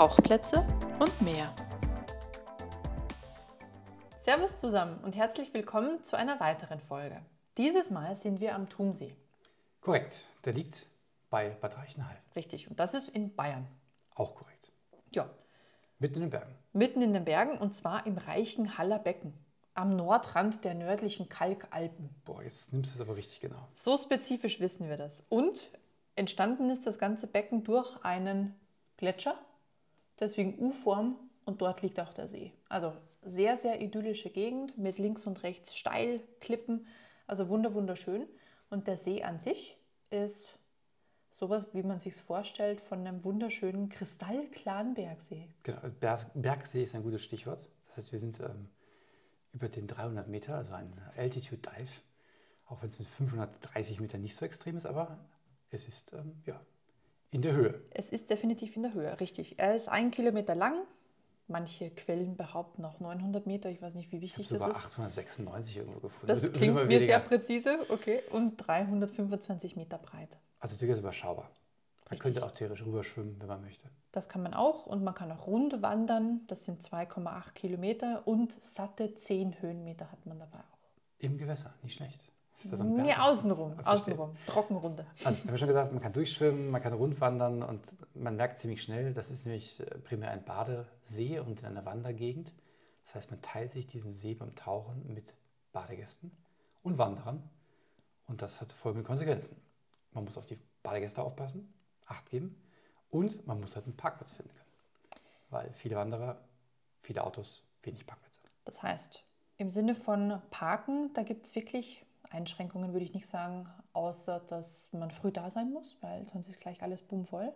Tauchplätze 0.00 0.66
und 0.98 1.20
mehr. 1.20 1.54
Servus 4.22 4.56
zusammen 4.56 4.98
und 5.04 5.14
herzlich 5.14 5.52
willkommen 5.52 6.02
zu 6.02 6.16
einer 6.16 6.40
weiteren 6.40 6.80
Folge. 6.80 7.20
Dieses 7.58 7.90
Mal 7.90 8.16
sind 8.16 8.40
wir 8.40 8.54
am 8.54 8.70
Thumsee. 8.70 9.14
Korrekt, 9.82 10.24
der 10.46 10.54
liegt 10.54 10.86
bei 11.28 11.50
Bad 11.50 11.76
Reichenhall. 11.76 12.16
Richtig, 12.34 12.70
und 12.70 12.80
das 12.80 12.94
ist 12.94 13.10
in 13.10 13.34
Bayern. 13.34 13.66
Auch 14.14 14.36
korrekt. 14.36 14.72
Ja, 15.10 15.28
Mitten 15.98 16.14
in 16.14 16.20
den 16.22 16.30
Bergen. 16.30 16.54
mitten 16.72 17.02
in 17.02 17.12
den 17.12 17.26
Bergen 17.26 17.58
und 17.58 17.74
zwar 17.74 18.06
im 18.06 18.16
Reichenhaller 18.16 19.00
Becken, 19.00 19.34
am 19.74 19.96
Nordrand 19.96 20.64
der 20.64 20.72
nördlichen 20.72 21.28
Kalkalpen. 21.28 22.08
Boah, 22.24 22.42
jetzt 22.42 22.72
nimmst 22.72 22.94
du 22.94 22.94
es 22.94 23.06
aber 23.06 23.16
richtig 23.16 23.40
genau. 23.40 23.68
So 23.74 23.98
spezifisch 23.98 24.60
wissen 24.60 24.88
wir 24.88 24.96
das. 24.96 25.26
Und 25.28 25.68
entstanden 26.16 26.70
ist 26.70 26.86
das 26.86 26.98
ganze 26.98 27.26
Becken 27.26 27.64
durch 27.64 28.02
einen 28.02 28.58
Gletscher, 28.96 29.34
deswegen 30.20 30.58
U-Form 30.58 31.16
und 31.44 31.60
dort 31.60 31.82
liegt 31.82 31.98
auch 32.00 32.12
der 32.12 32.28
See. 32.28 32.52
Also 32.68 32.92
sehr, 33.22 33.56
sehr 33.56 33.80
idyllische 33.80 34.30
Gegend 34.30 34.78
mit 34.78 34.98
links 34.98 35.26
und 35.26 35.42
rechts 35.42 35.76
Steilklippen, 35.76 36.86
also 37.26 37.48
wunder 37.48 37.74
wunderschön. 37.74 38.26
Und 38.70 38.86
der 38.86 38.96
See 38.96 39.22
an 39.22 39.40
sich 39.40 39.76
ist 40.10 40.58
sowas, 41.32 41.66
wie 41.72 41.82
man 41.82 42.00
sich 42.00 42.14
vorstellt, 42.16 42.80
von 42.80 43.06
einem 43.06 43.24
wunderschönen 43.24 43.88
kristallklaren 43.88 44.94
Bergsee. 44.94 45.48
Genau, 45.62 45.80
Berg, 46.00 46.26
Bergsee 46.34 46.82
ist 46.82 46.94
ein 46.94 47.02
gutes 47.02 47.22
Stichwort. 47.22 47.68
Das 47.88 47.98
heißt, 47.98 48.12
wir 48.12 48.18
sind 48.18 48.38
ähm, 48.40 48.68
über 49.52 49.68
den 49.68 49.86
300 49.86 50.28
Meter, 50.28 50.56
also 50.56 50.74
ein 50.74 50.92
Altitude 51.16 51.60
Dive. 51.60 51.90
Auch 52.66 52.82
wenn 52.82 52.88
es 52.88 52.98
mit 52.98 53.08
530 53.08 54.00
Metern 54.00 54.22
nicht 54.22 54.36
so 54.36 54.44
extrem 54.44 54.76
ist, 54.76 54.86
aber 54.86 55.18
es 55.70 55.88
ist 55.88 56.12
ähm, 56.12 56.40
ja, 56.46 56.60
in 57.30 57.42
der 57.42 57.52
Höhe. 57.52 57.80
Es 57.90 58.10
ist 58.10 58.30
definitiv 58.30 58.76
in 58.76 58.82
der 58.82 58.94
Höhe, 58.94 59.18
richtig. 59.20 59.58
Er 59.58 59.74
ist 59.76 59.88
ein 59.88 60.10
Kilometer 60.10 60.54
lang. 60.54 60.74
Manche 61.48 61.90
Quellen 61.90 62.36
behaupten 62.36 62.84
auch 62.84 63.00
900 63.00 63.46
Meter. 63.46 63.70
Ich 63.70 63.82
weiß 63.82 63.94
nicht, 63.96 64.12
wie 64.12 64.16
Ich 64.16 64.22
wichtig 64.22 64.46
habe 64.46 64.58
das 64.58 64.62
sogar 64.62 64.76
ist. 64.78 64.84
896 64.86 65.76
irgendwo 65.78 65.98
gefunden. 66.00 66.26
Das 66.28 66.44
Also 66.44 66.52
klingt 66.52 66.74
mir 66.74 66.82
sehr 66.88 67.00
weniger. 67.00 67.18
präzise, 67.20 67.78
okay. 67.88 68.22
Und 68.30 68.56
325 68.56 69.74
Meter 69.76 69.98
breit. 69.98 70.38
Also 70.60 70.76
durchaus 70.76 70.98
überschaubar. 70.98 71.44
Man 72.04 72.12
Richtig. 72.12 72.20
könnte 72.22 72.44
auch 72.46 72.50
theoretisch 72.52 72.84
rüberschwimmen, 72.86 73.36
wenn 73.40 73.48
man 73.48 73.60
möchte. 73.62 73.88
Das 74.12 74.28
kann 74.28 74.42
man 74.42 74.54
auch 74.54 74.86
und 74.86 75.02
man 75.02 75.14
kann 75.14 75.30
auch 75.32 75.46
rund 75.46 75.80
wandern. 75.82 76.40
Das 76.48 76.64
sind 76.64 76.82
2,8 76.82 77.52
Kilometer 77.54 78.26
und 78.26 78.52
satte 78.62 79.14
10 79.14 79.60
Höhenmeter 79.60 80.10
hat 80.10 80.26
man 80.26 80.38
dabei 80.38 80.58
auch. 80.58 80.78
Im 81.18 81.36
Gewässer, 81.38 81.74
nicht 81.82 81.94
schlecht. 81.96 82.20
Ist 82.64 82.72
das 82.72 82.80
am 82.80 82.94
Nee, 82.94 83.14
außenrum, 83.14 83.72
Verstehe. 83.74 83.92
außenrum. 83.92 84.36
Trockenrunde. 84.46 85.06
Also, 85.24 85.38
ich 85.42 85.46
habe 85.48 85.58
schon 85.58 85.68
gesagt, 85.68 85.92
man 85.92 86.00
kann 86.02 86.12
durchschwimmen, 86.12 86.70
man 86.70 86.82
kann 86.82 86.92
rundwandern 86.92 87.62
und 87.62 87.80
man 88.14 88.36
merkt 88.36 88.58
ziemlich 88.58 88.82
schnell, 88.82 89.12
das 89.14 89.30
ist 89.30 89.46
nämlich 89.46 89.80
äh, 89.80 89.98
primär 89.98 90.30
ein 90.30 90.44
Badesee 90.44 91.38
und 91.40 91.60
in 91.60 91.66
einer 91.66 91.84
Wandergegend. 91.86 92.52
Das 93.04 93.14
heißt, 93.14 93.30
man 93.30 93.40
teilt 93.40 93.70
sich 93.72 93.86
diesen 93.86 94.12
See 94.12 94.34
beim 94.34 94.54
Tauchen 94.54 95.12
mit 95.12 95.34
Badegästen 95.72 96.30
und 96.82 96.98
Wanderern 96.98 97.42
und 98.26 98.42
das 98.42 98.60
hat 98.60 98.72
folgende 98.72 99.06
Konsequenzen. 99.06 99.56
Man 100.12 100.24
muss 100.24 100.36
auf 100.36 100.46
die 100.46 100.58
Badegäste 100.82 101.22
aufpassen, 101.22 101.72
Acht 102.06 102.28
geben 102.30 102.60
und 103.10 103.46
man 103.46 103.60
muss 103.60 103.74
halt 103.76 103.86
einen 103.86 103.96
Parkplatz 103.96 104.32
finden 104.32 104.52
können. 104.52 105.22
Weil 105.50 105.72
viele 105.72 105.96
Wanderer, 105.96 106.38
viele 107.02 107.24
Autos, 107.24 107.64
wenig 107.82 108.06
Parkplätze. 108.06 108.40
Das 108.64 108.82
heißt, 108.82 109.24
im 109.56 109.70
Sinne 109.70 109.94
von 109.94 110.40
Parken, 110.50 111.12
da 111.14 111.22
gibt 111.22 111.46
es 111.46 111.54
wirklich 111.54 112.04
Einschränkungen, 112.30 112.92
würde 112.92 113.04
ich 113.04 113.12
nicht 113.12 113.26
sagen, 113.26 113.68
außer 113.92 114.40
dass 114.40 114.92
man 114.92 115.10
früh 115.10 115.32
da 115.32 115.50
sein 115.50 115.72
muss, 115.72 115.98
weil 116.00 116.26
sonst 116.26 116.48
ist 116.48 116.60
gleich 116.60 116.82
alles 116.82 117.02
bummvoll. 117.02 117.52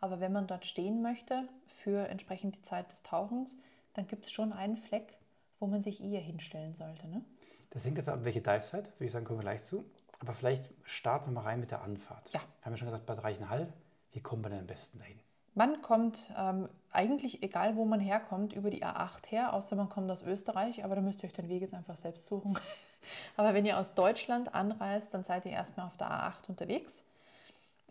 Aber 0.00 0.20
wenn 0.20 0.32
man 0.32 0.46
dort 0.46 0.64
stehen 0.64 1.02
möchte 1.02 1.48
für 1.66 2.08
entsprechend 2.08 2.56
die 2.56 2.62
Zeit 2.62 2.92
des 2.92 3.02
Tauchens, 3.02 3.56
dann 3.94 4.06
gibt 4.06 4.26
es 4.26 4.32
schon 4.32 4.52
einen 4.52 4.76
Fleck, 4.76 5.18
wo 5.58 5.66
man 5.66 5.82
sich 5.82 6.02
eher 6.02 6.20
hinstellen 6.20 6.74
sollte. 6.74 7.08
Ne? 7.08 7.24
Das 7.70 7.84
hängt 7.84 7.98
davon 7.98 8.14
ab, 8.14 8.20
welche 8.22 8.40
Dive-Site, 8.40 8.92
würde 8.96 9.04
ich 9.04 9.12
sagen, 9.12 9.24
kommen 9.24 9.40
wir 9.40 9.44
gleich 9.44 9.62
zu. 9.62 9.84
Aber 10.20 10.34
vielleicht 10.34 10.70
starten 10.84 11.30
wir 11.30 11.32
mal 11.32 11.42
rein 11.42 11.60
mit 11.60 11.70
der 11.70 11.82
Anfahrt. 11.82 12.32
Ja. 12.32 12.40
Wir 12.40 12.66
haben 12.66 12.72
ja 12.72 12.76
schon 12.76 12.86
gesagt, 12.86 13.06
Bad 13.06 13.24
Reichenhall. 13.24 13.72
Wie 14.12 14.20
kommt 14.20 14.42
man 14.42 14.52
denn 14.52 14.60
am 14.60 14.66
besten 14.66 14.98
dahin? 14.98 15.18
Man 15.54 15.82
kommt 15.82 16.32
ähm, 16.36 16.68
eigentlich, 16.92 17.42
egal 17.42 17.76
wo 17.76 17.84
man 17.84 18.00
herkommt, 18.00 18.52
über 18.52 18.70
die 18.70 18.84
A8 18.84 19.26
her, 19.28 19.52
außer 19.52 19.74
man 19.74 19.88
kommt 19.88 20.10
aus 20.10 20.22
Österreich, 20.22 20.84
aber 20.84 20.94
da 20.94 21.00
müsst 21.00 21.22
ihr 21.22 21.26
euch 21.26 21.32
den 21.32 21.48
Weg 21.48 21.62
jetzt 21.62 21.74
einfach 21.74 21.96
selbst 21.96 22.26
suchen. 22.26 22.56
Aber 23.36 23.54
wenn 23.54 23.66
ihr 23.66 23.78
aus 23.78 23.94
Deutschland 23.94 24.54
anreist, 24.54 25.14
dann 25.14 25.24
seid 25.24 25.44
ihr 25.46 25.52
erstmal 25.52 25.86
auf 25.86 25.96
der 25.96 26.10
A8 26.10 26.48
unterwegs. 26.48 27.04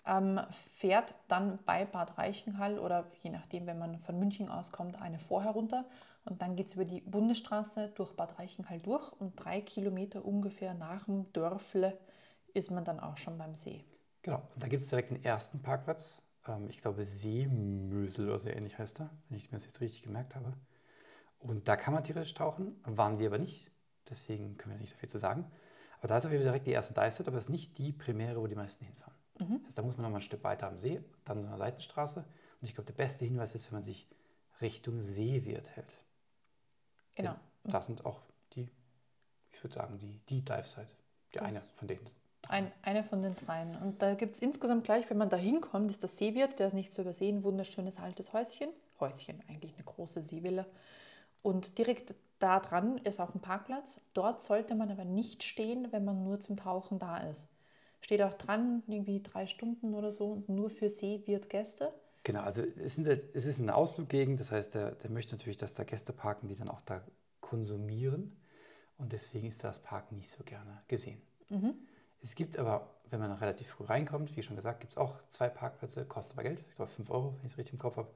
Ähm, 0.06 0.40
fährt 0.75 1.16
dann 1.28 1.59
bei 1.66 1.85
Bad 1.85 2.18
Reichenhall 2.18 2.79
oder 2.79 3.06
je 3.23 3.29
nachdem, 3.29 3.67
wenn 3.67 3.78
man 3.78 4.00
von 4.00 4.17
München 4.17 4.50
aus 4.50 4.72
kommt, 4.72 5.01
eine 5.01 5.19
vorher 5.19 5.51
runter. 5.51 5.85
Und 6.23 6.41
dann 6.41 6.56
geht 6.56 6.67
es 6.67 6.73
über 6.73 6.85
die 6.85 7.01
Bundesstraße 7.01 7.90
durch 7.96 8.13
Bad 8.13 8.40
Reichenhall 8.40 8.79
durch 8.79 9.12
und 9.13 9.35
drei 9.35 9.62
Kilometer 9.62 10.23
ungefähr 10.23 10.73
nach 10.73 11.06
dem 11.06 11.31
Dörfle 11.34 11.97
ist 12.53 12.72
man 12.72 12.84
dann 12.84 13.00
auch 13.00 13.17
schon 13.17 13.38
beim 13.38 13.56
See. 13.56 13.85
Genau, 14.23 14.41
und 14.53 14.63
da 14.63 14.67
gibt 14.67 14.84
es 14.84 14.90
direkt 14.90 15.09
den 15.09 15.23
ersten 15.23 15.62
Parkplatz. 15.62 16.23
Ähm, 16.47 16.69
ich 16.69 16.81
glaube, 16.81 17.06
Seemösel 17.06 18.28
oder 18.28 18.40
so 18.40 18.50
ähnlich 18.50 18.78
heißt 18.78 19.00
er, 19.01 19.09
wenn 19.29 19.38
ich 19.38 19.51
mir 19.51 19.57
das 19.57 19.66
jetzt 19.66 19.79
richtig 19.79 20.03
gemerkt 20.03 20.35
habe. 20.35 20.53
Und 21.40 21.67
da 21.67 21.75
kann 21.75 21.94
man 21.94 22.03
theoretisch 22.03 22.34
tauchen, 22.34 22.75
waren 22.84 23.19
wir 23.19 23.28
aber 23.28 23.38
nicht. 23.38 23.72
Deswegen 24.09 24.57
können 24.57 24.75
wir 24.75 24.79
nicht 24.79 24.91
so 24.91 24.97
viel 24.97 25.09
zu 25.09 25.18
sagen. 25.18 25.50
Aber 26.00 26.07
da 26.07 26.18
ist 26.18 26.25
auf 26.25 26.31
jeden 26.31 26.44
Fall 26.44 26.51
direkt 26.51 26.68
die 26.68 26.72
erste 26.72 26.94
Dive-Set, 26.94 27.28
aber 27.28 27.35
das 27.38 27.45
ist 27.45 27.50
nicht 27.50 27.78
die 27.78 27.91
Primäre, 27.91 28.40
wo 28.41 28.47
die 28.47 28.56
meisten 28.56 28.85
hinfahren. 28.85 29.16
Das 29.40 29.47
heißt, 29.68 29.78
da 29.78 29.81
muss 29.84 29.95
man 29.97 30.03
noch 30.03 30.09
mal 30.12 30.18
ein 30.18 30.22
Stück 30.22 30.44
weiter 30.44 30.68
am 30.68 30.79
See, 30.79 31.00
dann 31.25 31.41
so 31.41 31.47
eine 31.47 31.57
Seitenstraße. 31.57 32.19
Und 32.19 32.67
ich 32.67 32.73
glaube, 32.73 32.88
der 32.91 32.96
beste 32.96 33.23
Hinweis 33.25 33.53
ist, 33.56 33.67
wenn 33.72 33.78
man 33.78 33.84
sich 33.84 34.07
Richtung 34.62 35.01
Seewirt 35.01 35.69
hält. 35.75 36.00
Genau. 37.16 37.35
Denn 37.63 37.72
das 37.72 37.85
sind 37.85 38.06
auch 38.06 38.22
die, 38.53 38.69
ich 39.51 39.63
würde 39.63 39.75
sagen, 39.75 39.97
die, 40.00 40.19
die 40.29 40.41
Dive-Site. 40.44 40.88
Die 41.34 41.38
Das- 41.40 41.47
eine 41.47 41.62
von 41.75 41.88
denen. 41.88 42.09
Ein, 42.50 42.72
eine 42.81 43.03
von 43.03 43.22
den 43.22 43.35
dreien. 43.35 43.75
Und 43.81 44.01
da 44.01 44.13
gibt 44.13 44.35
es 44.35 44.41
insgesamt 44.41 44.85
gleich, 44.85 45.09
wenn 45.09 45.17
man 45.17 45.29
da 45.29 45.35
hinkommt, 45.35 45.91
ist 45.91 46.03
das 46.03 46.17
Seewirt, 46.17 46.59
der 46.59 46.67
ist 46.67 46.73
nicht 46.73 46.94
zu 46.94 47.01
übersehen, 47.01 47.44
wunderschönes 47.44 48.00
altes 48.00 48.31
Häuschen. 48.31 48.69
Häuschen, 49.01 49.44
eigentlich 49.50 49.73
eine 49.75 49.84
große 49.84 50.22
Seevilla. 50.22 50.66
Und 51.41 51.78
direkt 51.78 52.16
da 52.39 52.59
dran 52.59 52.97
ist 52.99 53.19
auch 53.19 53.33
ein 53.33 53.41
Parkplatz. 53.41 54.01
Dort 54.13 54.41
sollte 54.41 54.75
man 54.75 54.91
aber 54.91 55.05
nicht 55.05 55.43
stehen, 55.43 55.91
wenn 55.91 56.05
man 56.05 56.23
nur 56.23 56.39
zum 56.39 56.57
Tauchen 56.57 56.99
da 56.99 57.17
ist. 57.17 57.49
Steht 58.01 58.21
auch 58.21 58.33
dran, 58.33 58.83
irgendwie 58.87 59.21
drei 59.21 59.47
Stunden 59.47 59.93
oder 59.93 60.11
so, 60.11 60.27
und 60.27 60.49
nur 60.49 60.69
für 60.69 60.89
Seewirtgäste. 60.89 61.93
Genau, 62.23 62.41
also 62.41 62.61
es, 62.61 62.95
sind, 62.95 63.07
es 63.07 63.45
ist 63.45 63.59
eine 63.59 63.73
Ausfluggegend, 63.73 64.39
das 64.39 64.51
heißt, 64.51 64.75
der, 64.75 64.91
der 64.91 65.09
möchte 65.09 65.35
natürlich, 65.35 65.57
dass 65.57 65.73
da 65.73 65.83
Gäste 65.83 66.13
parken, 66.13 66.47
die 66.47 66.55
dann 66.55 66.69
auch 66.69 66.81
da 66.81 67.01
konsumieren. 67.41 68.35
Und 68.97 69.13
deswegen 69.13 69.47
ist 69.47 69.63
das 69.63 69.79
Parken 69.79 70.17
nicht 70.17 70.29
so 70.29 70.43
gerne 70.43 70.81
gesehen. 70.87 71.21
Es 72.21 72.35
gibt 72.35 72.57
aber, 72.57 72.89
wenn 73.09 73.19
man 73.19 73.31
relativ 73.31 73.67
früh 73.67 73.85
reinkommt, 73.85 74.35
wie 74.35 74.43
schon 74.43 74.55
gesagt, 74.55 74.81
gibt 74.81 74.93
es 74.93 74.97
auch 74.97 75.15
zwei 75.29 75.49
Parkplätze, 75.49 76.05
kostet 76.05 76.37
aber 76.37 76.43
Geld, 76.43 76.63
ich 76.69 76.75
glaube 76.75 76.91
5 76.91 77.09
Euro, 77.09 77.35
wenn 77.37 77.45
ich 77.45 77.53
es 77.53 77.57
richtig 77.57 77.73
im 77.73 77.79
Kopf 77.79 77.97
habe. 77.97 78.09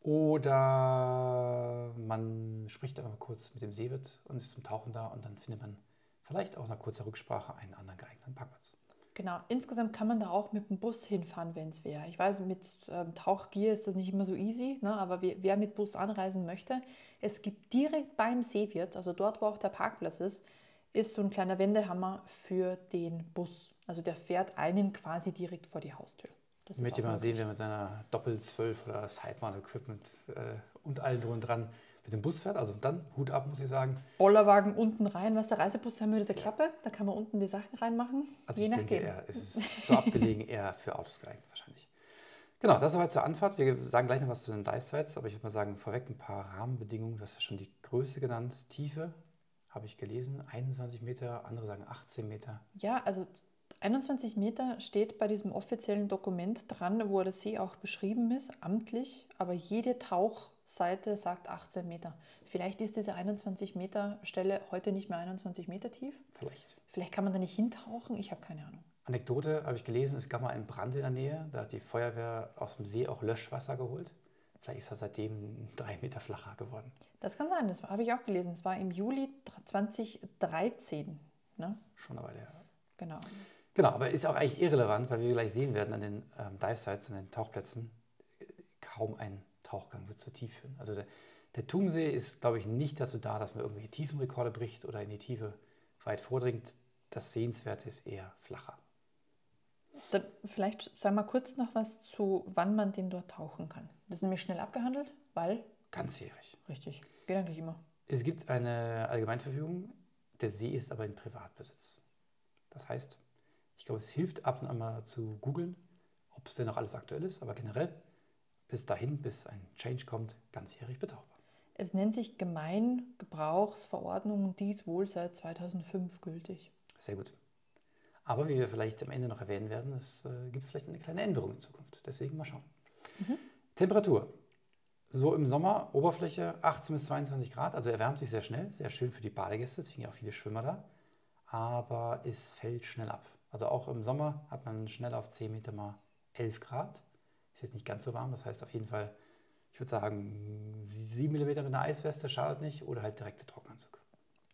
Oder 0.00 1.92
man 1.96 2.66
spricht 2.68 2.98
einfach 2.98 3.10
mal 3.10 3.18
kurz 3.18 3.52
mit 3.54 3.62
dem 3.62 3.72
Seewirt 3.72 4.20
und 4.24 4.36
ist 4.36 4.52
zum 4.52 4.62
Tauchen 4.62 4.92
da 4.92 5.06
und 5.08 5.24
dann 5.24 5.36
findet 5.38 5.60
man 5.60 5.76
vielleicht 6.22 6.56
auch 6.56 6.68
nach 6.68 6.78
kurzer 6.78 7.06
Rücksprache 7.06 7.54
einen 7.56 7.74
anderen 7.74 7.98
geeigneten 7.98 8.34
Parkplatz. 8.34 8.72
Genau, 9.14 9.40
insgesamt 9.48 9.92
kann 9.92 10.06
man 10.06 10.20
da 10.20 10.30
auch 10.30 10.52
mit 10.52 10.70
dem 10.70 10.78
Bus 10.78 11.04
hinfahren, 11.04 11.56
wenn 11.56 11.70
es 11.70 11.84
wäre. 11.84 12.06
Ich 12.06 12.16
weiß, 12.16 12.38
mit 12.40 12.76
ähm, 12.88 13.16
Tauchgier 13.16 13.72
ist 13.72 13.88
das 13.88 13.96
nicht 13.96 14.12
immer 14.12 14.24
so 14.24 14.34
easy, 14.34 14.78
ne? 14.80 14.94
aber 14.94 15.22
wer, 15.22 15.42
wer 15.42 15.56
mit 15.56 15.74
Bus 15.74 15.96
anreisen 15.96 16.46
möchte, 16.46 16.80
es 17.20 17.42
gibt 17.42 17.72
direkt 17.72 18.16
beim 18.16 18.42
Seewirt, 18.42 18.96
also 18.96 19.12
dort, 19.12 19.42
wo 19.42 19.46
auch 19.46 19.56
der 19.56 19.70
Parkplatz 19.70 20.20
ist, 20.20 20.46
ist 20.92 21.14
so 21.14 21.22
ein 21.22 21.30
kleiner 21.30 21.58
Wendehammer 21.58 22.22
für 22.26 22.76
den 22.92 23.24
Bus. 23.34 23.74
Also 23.88 24.02
der 24.02 24.14
fährt 24.14 24.56
einen 24.56 24.92
quasi 24.92 25.32
direkt 25.32 25.66
vor 25.66 25.80
die 25.80 25.94
Haustür. 25.94 26.30
Das 26.68 26.78
möchte 26.80 27.02
mal 27.02 27.18
sehen, 27.18 27.36
wer 27.38 27.46
mit 27.46 27.56
seiner 27.56 28.04
Doppel-12 28.10 28.76
oder 28.86 29.08
Sideman-Equipment 29.08 30.12
äh, 30.28 30.54
und 30.84 31.00
allen 31.00 31.20
drum 31.20 31.32
und 31.32 31.40
dran 31.40 31.70
mit 32.04 32.12
dem 32.12 32.22
Bus 32.22 32.40
fährt. 32.40 32.56
Also 32.56 32.74
dann 32.74 33.04
Hut 33.16 33.30
ab, 33.30 33.46
muss 33.46 33.60
ich 33.60 33.68
sagen. 33.68 33.96
Bollerwagen 34.18 34.74
unten 34.74 35.06
rein, 35.06 35.34
was 35.36 35.48
der 35.48 35.58
Reisebus 35.58 36.00
haben 36.00 36.12
wir 36.12 36.18
diese 36.18 36.34
Klappe, 36.34 36.70
da 36.84 36.90
kann 36.90 37.06
man 37.06 37.16
unten 37.16 37.40
die 37.40 37.48
Sachen 37.48 37.76
reinmachen, 37.78 38.26
Also 38.46 38.60
je 38.60 38.66
ich 38.66 38.70
nachdem. 38.70 38.86
denke, 38.86 39.04
eher, 39.06 39.24
es 39.28 39.36
ist 39.56 39.86
so 39.86 39.94
abgelegen 39.94 40.46
eher 40.46 40.74
für 40.74 40.98
Autos 40.98 41.20
geeignet 41.20 41.44
wahrscheinlich. 41.48 41.88
Genau, 42.60 42.78
das 42.78 42.92
soweit 42.92 43.12
zur 43.12 43.24
Anfahrt. 43.24 43.56
Wir 43.56 43.76
sagen 43.86 44.08
gleich 44.08 44.20
noch 44.20 44.28
was 44.28 44.42
zu 44.42 44.50
den 44.50 44.64
Dive-Sites, 44.64 45.16
aber 45.16 45.28
ich 45.28 45.34
würde 45.34 45.44
mal 45.44 45.50
sagen, 45.50 45.76
vorweg 45.76 46.08
ein 46.08 46.18
paar 46.18 46.44
Rahmenbedingungen. 46.54 47.16
Du 47.16 47.22
hast 47.22 47.34
ja 47.34 47.40
schon 47.40 47.56
die 47.56 47.70
Größe 47.82 48.20
genannt. 48.20 48.68
Tiefe 48.68 49.14
habe 49.68 49.86
ich 49.86 49.96
gelesen, 49.96 50.42
21 50.50 51.02
Meter, 51.02 51.44
andere 51.44 51.66
sagen 51.66 51.84
18 51.88 52.26
Meter. 52.26 52.60
Ja, 52.74 53.02
also 53.04 53.26
21 53.80 54.36
Meter 54.36 54.80
steht 54.80 55.18
bei 55.18 55.28
diesem 55.28 55.52
offiziellen 55.52 56.08
Dokument 56.08 56.64
dran, 56.68 57.08
wo 57.08 57.22
der 57.22 57.32
See 57.32 57.58
auch 57.58 57.76
beschrieben 57.76 58.30
ist, 58.32 58.50
amtlich, 58.60 59.26
aber 59.38 59.52
jede 59.52 59.98
Tauchseite 59.98 61.16
sagt 61.16 61.48
18 61.48 61.86
Meter. 61.86 62.14
Vielleicht 62.44 62.80
ist 62.80 62.96
diese 62.96 63.14
21 63.14 63.76
Meter 63.76 64.18
Stelle 64.22 64.60
heute 64.70 64.90
nicht 64.90 65.08
mehr 65.08 65.18
21 65.18 65.68
Meter 65.68 65.90
tief. 65.90 66.18
Vielleicht. 66.32 66.76
Vielleicht 66.88 67.12
kann 67.12 67.24
man 67.24 67.32
da 67.32 67.38
nicht 67.38 67.54
hintauchen, 67.54 68.16
ich 68.16 68.30
habe 68.32 68.40
keine 68.40 68.66
Ahnung. 68.66 68.82
Anekdote 69.04 69.64
habe 69.64 69.76
ich 69.76 69.84
gelesen, 69.84 70.18
es 70.18 70.28
gab 70.28 70.42
mal 70.42 70.48
einen 70.48 70.66
Brand 70.66 70.94
in 70.94 71.00
der 71.00 71.10
Nähe. 71.10 71.48
Da 71.52 71.60
hat 71.60 71.72
die 71.72 71.80
Feuerwehr 71.80 72.50
aus 72.56 72.76
dem 72.76 72.84
See 72.84 73.08
auch 73.08 73.22
Löschwasser 73.22 73.76
geholt. 73.76 74.12
Vielleicht 74.60 74.80
ist 74.80 74.90
er 74.90 74.96
seitdem 74.96 75.68
drei 75.76 75.96
Meter 75.98 76.20
flacher 76.20 76.54
geworden. 76.56 76.90
Das 77.20 77.38
kann 77.38 77.48
sein, 77.48 77.68
das 77.68 77.82
habe 77.82 78.02
ich 78.02 78.12
auch 78.12 78.24
gelesen. 78.24 78.52
Es 78.52 78.64
war 78.64 78.76
im 78.76 78.90
Juli 78.90 79.30
2013. 79.64 81.18
Ne? 81.56 81.78
Schon 81.94 82.18
aber 82.18 82.32
der. 82.32 82.52
Genau. 82.98 83.20
Genau, 83.78 83.90
aber 83.90 84.10
ist 84.10 84.26
auch 84.26 84.34
eigentlich 84.34 84.60
irrelevant, 84.60 85.08
weil 85.08 85.20
wir 85.20 85.28
gleich 85.28 85.52
sehen 85.52 85.72
werden 85.72 85.94
an 85.94 86.00
den 86.00 86.24
ähm, 86.36 86.58
Dive-Sites, 86.58 87.10
an 87.10 87.16
den 87.16 87.30
Tauchplätzen, 87.30 87.92
kaum 88.80 89.14
ein 89.14 89.40
Tauchgang 89.62 90.08
wird 90.08 90.18
zu 90.18 90.32
tief 90.32 90.52
führen. 90.52 90.74
Also 90.80 90.96
der, 90.96 91.06
der 91.54 91.64
Tumsee 91.68 92.10
ist, 92.10 92.40
glaube 92.40 92.58
ich, 92.58 92.66
nicht 92.66 92.98
dazu 92.98 93.18
da, 93.18 93.38
dass 93.38 93.54
man 93.54 93.62
irgendwelche 93.62 93.92
Tiefenrekorde 93.92 94.50
bricht 94.50 94.84
oder 94.84 95.00
in 95.00 95.10
die 95.10 95.18
Tiefe 95.20 95.56
weit 96.02 96.20
vordringt. 96.20 96.74
Das 97.10 97.32
Sehenswerte 97.32 97.86
ist 97.86 98.04
eher 98.04 98.34
flacher. 98.40 98.76
Dann 100.10 100.24
vielleicht 100.44 100.90
sag 100.98 101.14
mal 101.14 101.22
kurz 101.22 101.56
noch 101.56 101.72
was 101.76 102.02
zu, 102.02 102.50
wann 102.52 102.74
man 102.74 102.90
den 102.90 103.10
dort 103.10 103.30
tauchen 103.30 103.68
kann. 103.68 103.88
Das 104.08 104.18
ist 104.18 104.22
nämlich 104.22 104.40
schnell 104.40 104.58
abgehandelt, 104.58 105.14
weil. 105.34 105.64
Ganzjährig. 105.92 106.58
Richtig, 106.68 107.00
geht 107.28 107.36
eigentlich 107.36 107.58
immer. 107.58 107.78
Es 108.08 108.24
gibt 108.24 108.48
eine 108.48 109.08
Allgemeinverfügung, 109.08 109.92
der 110.40 110.50
See 110.50 110.70
ist 110.70 110.90
aber 110.90 111.06
in 111.06 111.14
Privatbesitz. 111.14 112.00
Das 112.70 112.88
heißt, 112.88 113.16
ich 113.78 113.86
glaube, 113.86 114.00
es 114.00 114.10
hilft 114.10 114.44
ab 114.44 114.60
und 114.60 114.68
an 114.68 114.76
mal 114.76 115.04
zu 115.04 115.38
googeln, 115.38 115.74
ob 116.32 116.46
es 116.46 116.56
denn 116.56 116.66
noch 116.66 116.76
alles 116.76 116.94
aktuell 116.94 117.24
ist, 117.24 117.42
aber 117.42 117.54
generell 117.54 117.94
bis 118.68 118.84
dahin, 118.84 119.22
bis 119.22 119.46
ein 119.46 119.66
Change 119.74 120.04
kommt, 120.04 120.36
ganzjährig 120.52 120.98
betauchbar. 120.98 121.38
Es 121.74 121.94
nennt 121.94 122.14
sich 122.14 122.36
Gemeingebrauchsverordnung, 122.38 124.54
dies 124.56 124.86
wohl 124.86 125.06
seit 125.06 125.34
2005 125.36 126.20
gültig. 126.20 126.70
Sehr 126.98 127.16
gut. 127.16 127.32
Aber 128.24 128.48
wie 128.48 128.56
wir 128.56 128.68
vielleicht 128.68 129.02
am 129.02 129.10
Ende 129.10 129.28
noch 129.28 129.40
erwähnen 129.40 129.70
werden, 129.70 129.92
es 129.92 130.24
äh, 130.24 130.50
gibt 130.50 130.66
vielleicht 130.66 130.88
eine 130.88 130.98
kleine 130.98 131.22
Änderung 131.22 131.52
in 131.52 131.60
Zukunft. 131.60 132.04
Deswegen 132.06 132.36
mal 132.36 132.44
schauen. 132.44 132.64
Mhm. 133.20 133.38
Temperatur. 133.74 134.34
So 135.08 135.34
im 135.34 135.46
Sommer, 135.46 135.94
Oberfläche 135.94 136.62
18 136.62 136.94
bis 136.94 137.06
22 137.06 137.52
Grad, 137.52 137.74
also 137.74 137.88
erwärmt 137.88 138.18
sich 138.18 138.28
sehr 138.28 138.42
schnell, 138.42 138.74
sehr 138.74 138.90
schön 138.90 139.12
für 139.12 139.22
die 139.22 139.30
Badegäste, 139.30 139.80
deswegen 139.80 140.04
auch 140.06 140.12
viele 140.12 140.32
Schwimmer 140.32 140.60
da. 140.62 140.84
Aber 141.46 142.20
es 142.24 142.50
fällt 142.50 142.84
schnell 142.84 143.08
ab. 143.08 143.24
Also 143.50 143.66
auch 143.66 143.88
im 143.88 144.02
Sommer 144.02 144.46
hat 144.50 144.64
man 144.66 144.88
schnell 144.88 145.14
auf 145.14 145.28
10 145.28 145.52
Meter 145.52 145.72
mal 145.72 145.98
11 146.34 146.60
Grad. 146.60 147.02
Ist 147.54 147.62
jetzt 147.62 147.74
nicht 147.74 147.86
ganz 147.86 148.04
so 148.04 148.14
warm, 148.14 148.30
das 148.30 148.44
heißt 148.44 148.62
auf 148.62 148.72
jeden 148.72 148.86
Fall, 148.86 149.14
ich 149.72 149.80
würde 149.80 149.90
sagen, 149.90 150.84
7 150.88 151.32
mm 151.32 151.46
mit 151.46 151.58
einer 151.58 151.80
Eisweste 151.80 152.28
schadet 152.28 152.60
nicht 152.60 152.86
oder 152.86 153.02
halt 153.02 153.18
direkt 153.18 153.40
der 153.40 153.46
Trockenanzug. 153.46 153.98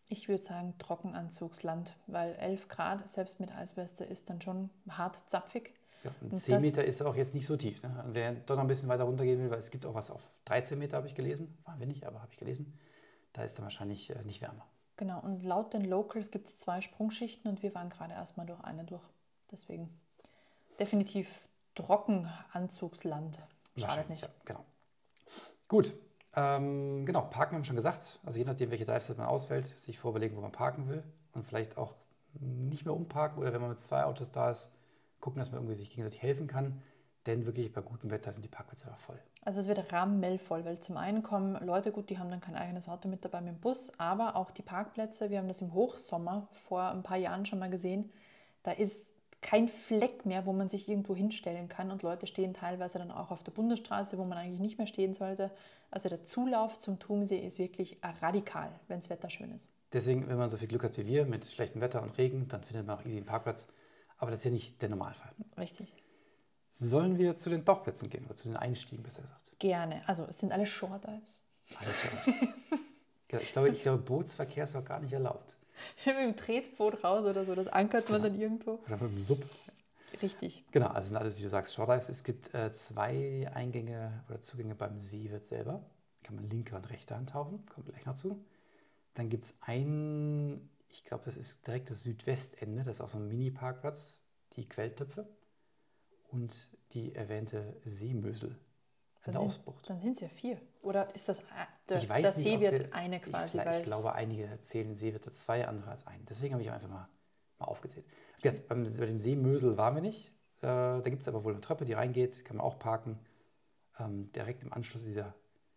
Ich 0.07 0.29
würde 0.29 0.43
sagen 0.43 0.75
Trockenanzugsland, 0.79 1.97
weil 2.07 2.35
11 2.35 2.69
Grad 2.69 3.09
selbst 3.09 3.41
mit 3.41 3.53
Eisweste 3.53 4.05
ist 4.05 4.31
dann 4.31 4.41
schon 4.41 4.71
hart 4.89 5.29
zapfig. 5.29 5.75
Ja, 6.05 6.15
und 6.21 6.37
10 6.37 6.61
Meter 6.61 6.85
ist 6.85 7.03
auch 7.03 7.17
jetzt 7.17 7.35
nicht 7.35 7.47
so 7.47 7.57
tief. 7.57 7.83
Ne? 7.83 8.05
Wer 8.09 8.35
doch 8.35 8.57
noch 8.57 8.63
ein 8.63 8.69
bisschen 8.69 8.89
weiter 8.89 9.05
runtergehen 9.05 9.41
will, 9.41 9.51
weil 9.51 9.59
es 9.59 9.71
gibt 9.71 9.87
auch 9.87 9.95
was 9.95 10.11
auf 10.11 10.31
13 10.45 10.79
Meter, 10.79 10.99
habe 10.99 11.07
ich 11.07 11.15
gelesen. 11.15 11.57
Waren 11.65 11.81
wir 11.81 11.87
nicht, 11.87 12.07
aber 12.07 12.21
habe 12.21 12.31
ich 12.33 12.39
gelesen. 12.39 12.79
Da 13.33 13.43
ist 13.43 13.59
dann 13.59 13.65
wahrscheinlich 13.65 14.11
äh, 14.11 14.23
nicht 14.25 14.43
wärmer. 14.43 14.67
Genau, 14.97 15.21
und 15.21 15.43
laut 15.43 15.75
den 15.75 15.85
Locals 15.85 16.31
gibt 16.31 16.47
es 16.47 16.57
zwei 16.57 16.81
Sprungschichten 16.81 17.51
und 17.51 17.63
wir 17.63 17.75
waren 17.75 17.91
gerade 17.91 18.15
erstmal 18.15 18.47
durch 18.47 18.61
eine 18.61 18.85
durch. 18.85 19.03
Deswegen 19.51 19.91
definitiv 20.79 21.49
Trockenanzugsland. 21.75 23.41
Schadet 23.77 24.09
nicht. 24.09 24.23
Ja, 24.23 24.29
genau. 24.45 24.65
Gut, 25.67 25.95
ähm, 26.37 27.07
genau, 27.07 27.23
parken 27.23 27.55
haben 27.55 27.63
wir 27.63 27.67
schon 27.67 27.77
gesagt. 27.77 28.21
Also 28.25 28.39
je 28.39 28.45
nachdem, 28.45 28.71
welche 28.71 28.85
Diveset 28.85 29.19
man 29.19 29.27
auswählt, 29.27 29.67
sich 29.67 29.99
vorbelegen, 29.99 30.37
wo 30.37 30.41
man 30.41 30.53
parken 30.53 30.89
will 30.89 31.03
und 31.33 31.47
vielleicht 31.47 31.77
auch 31.77 31.95
nicht 32.41 32.85
mehr 32.85 32.95
umparken 32.95 33.39
oder 33.39 33.53
wenn 33.53 33.61
man 33.61 33.71
mit 33.71 33.81
zwei 33.81 34.05
Autos 34.05 34.31
da 34.31 34.51
ist, 34.51 34.71
gucken, 35.21 35.39
dass 35.39 35.51
man 35.51 35.61
irgendwie 35.61 35.77
sich 35.77 35.91
gegenseitig 35.91 36.23
helfen 36.23 36.47
kann. 36.47 36.83
Denn 37.27 37.47
wirklich 37.47 37.73
bei 37.73 37.81
gutem 37.81 38.11
Wetter 38.11 38.33
sind 38.33 38.43
die 38.43 38.49
Parkplätze 38.49 38.87
aber 38.87 38.97
voll. 38.97 39.19
Also 39.43 39.61
es 39.61 39.69
wird 39.69 39.93
rahmenmellvoll, 39.93 40.65
weil 40.65 40.79
zum 40.79 40.97
einen 40.97 41.23
kommen 41.23 41.55
Leute, 41.65 41.91
gut, 41.91 42.11
die 42.11 42.19
haben 42.19 42.31
dann 42.31 42.41
kein 42.41 42.55
eigenes 42.55 42.89
Auto 42.89 43.09
mit 43.09 43.25
dabei 43.25 43.41
mit 43.41 43.55
dem 43.55 43.61
Bus, 43.61 43.93
aber 43.99 44.37
auch 44.37 44.51
die 44.51 44.63
Parkplätze, 44.63 45.31
wir 45.31 45.39
haben 45.39 45.49
das 45.49 45.63
im 45.63 45.73
Hochsommer 45.73 46.49
vor 46.51 46.91
ein 46.91 47.03
paar 47.03 47.17
Jahren 47.17 47.47
schon 47.47 47.59
mal 47.59 47.71
gesehen, 47.71 48.11
da 48.63 48.73
ist 48.73 49.07
kein 49.41 49.69
Fleck 49.69 50.25
mehr, 50.25 50.47
wo 50.47 50.55
man 50.55 50.69
sich 50.69 50.89
irgendwo 50.89 51.15
hinstellen 51.15 51.69
kann 51.69 51.91
und 51.91 52.03
Leute 52.03 52.27
stehen 52.27 52.55
teilweise 52.55 52.99
dann 52.99 53.11
auch 53.11 53.31
auf 53.31 53.43
der 53.43 53.53
Bundesstraße, 53.53 54.17
wo 54.17 54.25
man 54.25 54.39
eigentlich 54.39 54.61
nicht 54.61 54.79
mehr 54.79 54.87
stehen 54.87 55.13
sollte. 55.13 55.51
Also 55.91 56.09
der 56.09 56.25
Zulauf 56.25 56.79
zum 56.79 56.99
Tumsee 56.99 57.39
ist 57.39 57.59
wirklich 57.59 57.99
radikal, 58.23 58.73
wenn 58.89 59.01
das 59.01 59.11
Wetter 59.11 59.29
schön 59.29 59.53
ist. 59.53 59.71
Deswegen, 59.93 60.29
wenn 60.29 60.39
man 60.39 60.49
so 60.49 60.57
viel 60.57 60.69
Glück 60.69 60.83
hat 60.83 60.97
wie 60.97 61.07
wir 61.07 61.27
mit 61.27 61.45
schlechtem 61.45 61.83
Wetter 61.83 62.03
und 62.03 62.17
Regen, 62.17 62.49
dann 62.49 62.65
findet 62.65 62.87
man 62.87 62.99
auch 62.99 63.05
easy 63.05 63.19
einen 63.19 63.27
Parkplatz. 63.27 63.69
Aber 64.17 64.31
das 64.31 64.41
ist 64.41 64.45
ja 64.45 64.51
nicht 64.51 64.81
der 64.81 64.89
Normalfall. 64.89 65.31
Richtig. 65.59 65.95
Sollen 66.77 67.19
wir 67.19 67.37
zu 67.37 67.51
den 67.51 67.65
Tauchplätzen 67.65 68.11
gehen 68.11 68.25
oder 68.25 68.35
zu 68.35 68.49
den 68.49 68.57
Einstiegen, 68.57 69.05
besser 69.05 69.23
gesagt? 69.23 69.53
Gerne. 69.61 70.03
Also 70.09 70.25
es 70.25 70.39
sind 70.39 70.51
alle 70.51 70.67
Shore 70.67 70.99
Dives. 70.99 71.45
ich, 73.29 73.53
glaube, 73.53 73.69
ich 73.69 73.83
glaube, 73.83 74.03
Bootsverkehr 74.03 74.65
ist 74.65 74.75
auch 74.75 74.85
gar 74.85 74.99
nicht 74.99 75.13
erlaubt. 75.13 75.57
mit 76.05 76.17
dem 76.17 76.37
Tretboot 76.37 77.05
raus 77.05 77.25
oder 77.25 77.45
so, 77.45 77.55
das 77.55 77.69
ankert 77.69 78.11
man 78.11 78.23
dann 78.23 78.39
irgendwo. 78.41 78.81
Oder 78.87 78.97
mit 78.97 79.13
dem 79.13 79.23
Sub. 79.23 79.45
Richtig. 80.21 80.65
Genau, 80.73 80.89
also 80.89 81.09
sind 81.09 81.17
alles, 81.17 81.39
wie 81.39 81.43
du 81.43 81.49
sagst, 81.49 81.75
Shore 81.75 81.93
Dives. 81.93 82.09
Es 82.09 82.25
gibt 82.25 82.53
äh, 82.55 82.73
zwei 82.73 83.49
Eingänge 83.55 84.25
oder 84.29 84.41
Zugänge 84.41 84.75
beim 84.75 84.99
Seewirt 84.99 85.45
selber. 85.45 85.81
Kann 86.25 86.35
man 86.35 86.51
linke 86.51 86.75
und 86.75 86.91
rechte 86.91 87.15
Hand 87.15 87.31
tauchen, 87.31 87.65
kommt 87.67 87.87
gleich 87.87 88.05
noch 88.05 88.17
zu. 88.17 88.45
Dann 89.15 89.29
gibt 89.29 89.45
es 89.45 89.55
einen, 89.61 90.71
ich 90.89 91.05
glaube, 91.05 91.23
das 91.27 91.37
ist 91.37 91.65
direkt 91.69 91.91
das 91.91 92.03
Südwestende, 92.03 92.83
das 92.83 92.97
ist 92.97 93.01
auch 93.01 93.09
so 93.09 93.19
ein 93.19 93.29
Mini-Parkplatz, 93.29 94.21
die 94.57 94.69
Quelltöpfe 94.69 95.29
und 96.35 96.71
die 96.93 97.15
erwähnte 97.15 97.77
Seemösel 97.85 98.59
an 99.23 99.33
der 99.33 99.41
Ausbucht. 99.41 99.89
Dann 99.89 100.01
sind 100.01 100.15
es 100.15 100.21
ja 100.21 100.29
vier. 100.29 100.61
Oder 100.83 101.15
ist 101.15 101.29
das 101.29 101.39
äh, 101.41 101.45
der, 101.89 101.99
ich 101.99 102.09
weiß 102.09 102.23
das 102.25 102.37
nicht, 102.37 102.45
Seewirt 102.45 102.73
der, 102.73 102.95
eine 102.95 103.21
quasi? 103.21 103.59
Ich, 103.59 103.65
ich 103.65 103.83
glaube, 103.85 104.13
einige 104.13 104.61
zählen 104.61 104.97
Seewirte 104.97 105.33
zwei, 105.33 105.67
andere 105.67 105.91
als 105.91 106.07
einen. 106.07 106.27
Deswegen 106.27 106.55
habe 106.55 106.63
ich 106.63 106.71
einfach 106.71 106.89
mal, 106.89 107.09
mal 107.59 107.67
aufgezählt. 107.67 108.05
Jetzt, 108.43 108.69
beim, 108.69 108.85
bei 108.85 109.07
den 109.07 109.19
Seemösel 109.19 109.79
waren 109.79 109.95
wir 109.95 110.03
nicht. 110.03 110.29
Äh, 110.59 110.67
da 110.67 111.01
gibt 111.03 111.23
es 111.23 111.29
aber 111.29 111.45
wohl 111.45 111.53
eine 111.53 111.61
Treppe, 111.61 111.85
die 111.85 111.95
reingeht, 111.95 112.45
kann 112.45 112.57
man 112.57 112.67
auch 112.67 112.79
parken. 112.79 113.19
Ähm, 113.99 114.33
direkt 114.33 114.63
im 114.65 114.73
Anschluss 114.73 115.05
dieser 115.05 115.35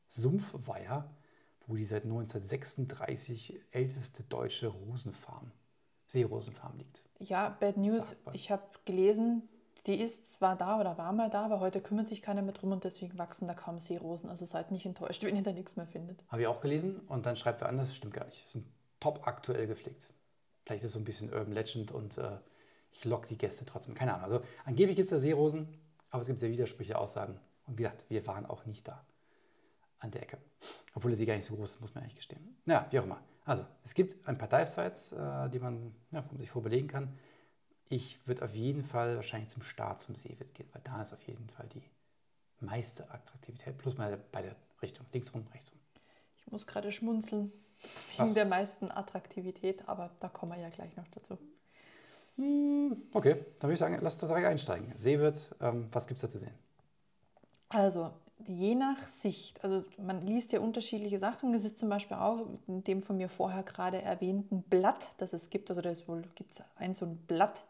Sumpfweiher, 0.07 1.09
wo 1.67 1.75
die 1.75 1.85
seit 1.85 2.03
1936 2.03 3.61
älteste 3.71 4.23
deutsche 4.23 4.67
Rosenfarm, 4.67 5.51
Seerosenfarm 6.07 6.77
liegt. 6.77 7.03
Ja, 7.19 7.49
Bad 7.49 7.77
News. 7.77 8.15
Ich 8.33 8.49
habe 8.49 8.63
gelesen, 8.85 9.47
die 9.85 9.99
ist 9.99 10.31
zwar 10.31 10.55
da 10.55 10.79
oder 10.79 10.97
war 10.97 11.13
mal 11.13 11.29
da, 11.29 11.45
aber 11.45 11.59
heute 11.59 11.81
kümmert 11.81 12.07
sich 12.07 12.21
keiner 12.21 12.41
mehr 12.41 12.53
drum 12.53 12.71
und 12.71 12.83
deswegen 12.83 13.17
wachsen 13.17 13.47
da 13.47 13.53
kaum 13.53 13.79
Seerosen. 13.79 14.29
Also 14.29 14.45
seid 14.45 14.71
nicht 14.71 14.85
enttäuscht, 14.85 15.23
wenn 15.23 15.35
ihr 15.35 15.43
da 15.43 15.53
nichts 15.53 15.75
mehr 15.75 15.87
findet. 15.87 16.23
Habe 16.29 16.41
ich 16.41 16.47
auch 16.47 16.61
gelesen 16.61 16.99
und 17.07 17.25
dann 17.25 17.35
schreibt 17.35 17.61
wer 17.61 17.69
anders, 17.69 17.95
stimmt 17.95 18.13
gar 18.13 18.25
nicht. 18.25 18.49
Sind 18.49 18.65
top 18.99 19.27
aktuell 19.27 19.67
gepflegt. 19.67 20.09
Vielleicht 20.63 20.83
ist 20.83 20.87
es 20.87 20.93
so 20.93 20.99
ein 20.99 21.05
bisschen 21.05 21.31
Urban 21.31 21.53
Legend 21.53 21.91
und 21.91 22.17
äh, 22.17 22.37
ich 22.91 23.05
lock 23.05 23.27
die 23.27 23.37
Gäste 23.37 23.65
trotzdem. 23.65 23.93
Keine 23.93 24.13
Ahnung. 24.15 24.25
Also 24.25 24.41
angeblich 24.65 24.95
gibt 24.95 25.05
es 25.05 25.11
da 25.11 25.17
Seerosen, 25.17 25.67
aber 26.09 26.21
es 26.21 26.27
gibt 26.27 26.39
sehr 26.39 26.51
widersprüchliche 26.51 26.97
Aussagen. 26.97 27.39
Und 27.65 27.77
wie 27.77 27.83
gesagt, 27.83 28.05
wir 28.09 28.25
waren 28.27 28.45
auch 28.45 28.65
nicht 28.65 28.87
da 28.87 29.05
an 29.99 30.11
der 30.11 30.23
Ecke. 30.23 30.37
Obwohl 30.93 31.13
sie 31.13 31.25
gar 31.25 31.35
nicht 31.35 31.45
so 31.45 31.55
groß 31.55 31.75
ist, 31.75 31.81
muss 31.81 31.93
man 31.93 32.03
eigentlich 32.03 32.15
gestehen. 32.15 32.57
Naja, 32.65 32.87
wie 32.89 32.99
auch 32.99 33.03
immer. 33.03 33.21
Also, 33.45 33.65
es 33.83 33.93
gibt 33.93 34.27
ein 34.27 34.37
paar 34.37 34.47
Dive-Sites, 34.47 35.13
äh, 35.13 35.49
die 35.49 35.59
man, 35.59 35.95
ja, 36.11 36.21
man 36.21 36.37
sich 36.37 36.49
vorbelegen 36.49 36.87
kann. 36.87 37.17
Ich 37.89 38.27
würde 38.27 38.43
auf 38.43 38.53
jeden 38.53 38.83
Fall 38.83 39.15
wahrscheinlich 39.15 39.49
zum 39.49 39.61
Start 39.61 39.99
zum 39.99 40.15
Seewirt 40.15 40.53
gehen, 40.53 40.67
weil 40.73 40.81
da 40.83 41.01
ist 41.01 41.13
auf 41.13 41.21
jeden 41.23 41.49
Fall 41.49 41.67
die 41.73 41.83
meiste 42.59 43.09
Attraktivität. 43.11 43.77
Plus 43.77 43.97
mal 43.97 44.17
bei 44.31 44.41
der 44.41 44.55
Richtung, 44.81 45.05
links 45.13 45.33
rum, 45.33 45.45
rechts 45.53 45.71
rum. 45.71 45.79
Ich 46.37 46.51
muss 46.51 46.67
gerade 46.67 46.91
schmunzeln 46.91 47.51
wegen 48.11 48.23
Was? 48.23 48.33
der 48.33 48.45
meisten 48.45 48.91
Attraktivität, 48.91 49.87
aber 49.87 50.11
da 50.19 50.29
kommen 50.29 50.53
wir 50.53 50.59
ja 50.59 50.69
gleich 50.69 50.95
noch 50.97 51.07
dazu. 51.09 51.37
Hm, 52.35 52.95
okay, 53.13 53.33
dann 53.59 53.63
würde 53.63 53.73
ich 53.73 53.79
sagen, 53.79 53.97
lass 54.01 54.21
uns 54.21 54.29
direkt 54.29 54.47
einsteigen. 54.47 54.93
Seewirt, 54.95 55.55
ähm, 55.59 55.87
was 55.91 56.07
gibt 56.07 56.17
es 56.17 56.21
da 56.21 56.29
zu 56.29 56.37
sehen? 56.37 56.53
Also, 57.69 58.11
je 58.45 58.75
nach 58.75 59.07
Sicht, 59.07 59.63
also 59.63 59.83
man 59.97 60.21
liest 60.21 60.53
ja 60.53 60.59
unterschiedliche 60.59 61.19
Sachen. 61.19 61.53
Es 61.53 61.65
ist 61.65 61.77
zum 61.77 61.89
Beispiel 61.89 62.17
auch 62.17 62.47
in 62.67 62.83
dem 62.83 63.01
von 63.01 63.17
mir 63.17 63.29
vorher 63.29 63.63
gerade 63.63 64.01
erwähnten 64.01 64.61
Blatt, 64.63 65.09
das 65.17 65.33
es 65.33 65.49
gibt, 65.49 65.69
also 65.69 65.81
da 65.81 65.91
gibt 66.35 66.53
es 66.53 66.63
ein 66.75 66.95
so 66.95 67.05
ein 67.05 67.17
Blatt 67.27 67.65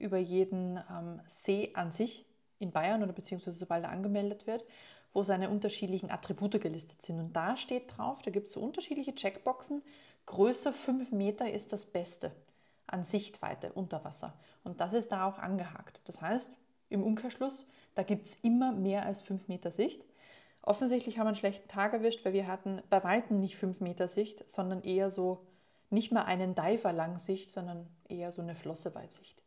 über 0.00 0.18
jeden 0.18 0.78
ähm, 0.90 1.20
See 1.28 1.70
an 1.74 1.92
sich 1.92 2.26
in 2.58 2.72
Bayern 2.72 3.02
oder 3.02 3.12
beziehungsweise 3.12 3.56
sobald 3.56 3.84
er 3.84 3.90
angemeldet 3.90 4.46
wird, 4.46 4.64
wo 5.12 5.22
seine 5.22 5.50
unterschiedlichen 5.50 6.10
Attribute 6.10 6.60
gelistet 6.60 7.02
sind. 7.02 7.18
Und 7.18 7.34
da 7.34 7.56
steht 7.56 7.96
drauf, 7.96 8.22
da 8.22 8.30
gibt 8.30 8.48
es 8.48 8.54
so 8.54 8.60
unterschiedliche 8.60 9.14
Checkboxen, 9.14 9.82
größer 10.26 10.72
5 10.72 11.12
Meter 11.12 11.50
ist 11.50 11.72
das 11.72 11.86
Beste 11.86 12.32
an 12.86 13.04
Sichtweite 13.04 13.72
unter 13.72 14.04
Wasser. 14.04 14.34
Und 14.64 14.80
das 14.80 14.92
ist 14.92 15.12
da 15.12 15.26
auch 15.26 15.38
angehakt. 15.38 16.00
Das 16.04 16.20
heißt, 16.20 16.50
im 16.88 17.02
Umkehrschluss, 17.02 17.70
da 17.94 18.02
gibt 18.02 18.26
es 18.26 18.36
immer 18.36 18.72
mehr 18.72 19.04
als 19.06 19.22
5 19.22 19.48
Meter 19.48 19.70
Sicht. 19.70 20.04
Offensichtlich 20.62 21.18
haben 21.18 21.24
wir 21.24 21.30
einen 21.30 21.36
schlechten 21.36 21.68
Tag 21.68 21.92
erwischt, 21.92 22.24
weil 22.24 22.32
wir 22.32 22.46
hatten 22.46 22.82
bei 22.90 23.02
weitem 23.02 23.40
nicht 23.40 23.56
5 23.56 23.80
Meter 23.80 24.08
Sicht, 24.08 24.48
sondern 24.48 24.82
eher 24.82 25.08
so 25.10 25.46
nicht 25.88 26.12
mal 26.12 26.24
einen 26.24 26.54
Diver 26.54 26.92
Langsicht, 26.92 27.50
sondern 27.50 27.88
eher 28.08 28.30
so 28.30 28.42
eine 28.42 28.54
Flosse 28.54 28.94
Weitsicht. 28.94 29.42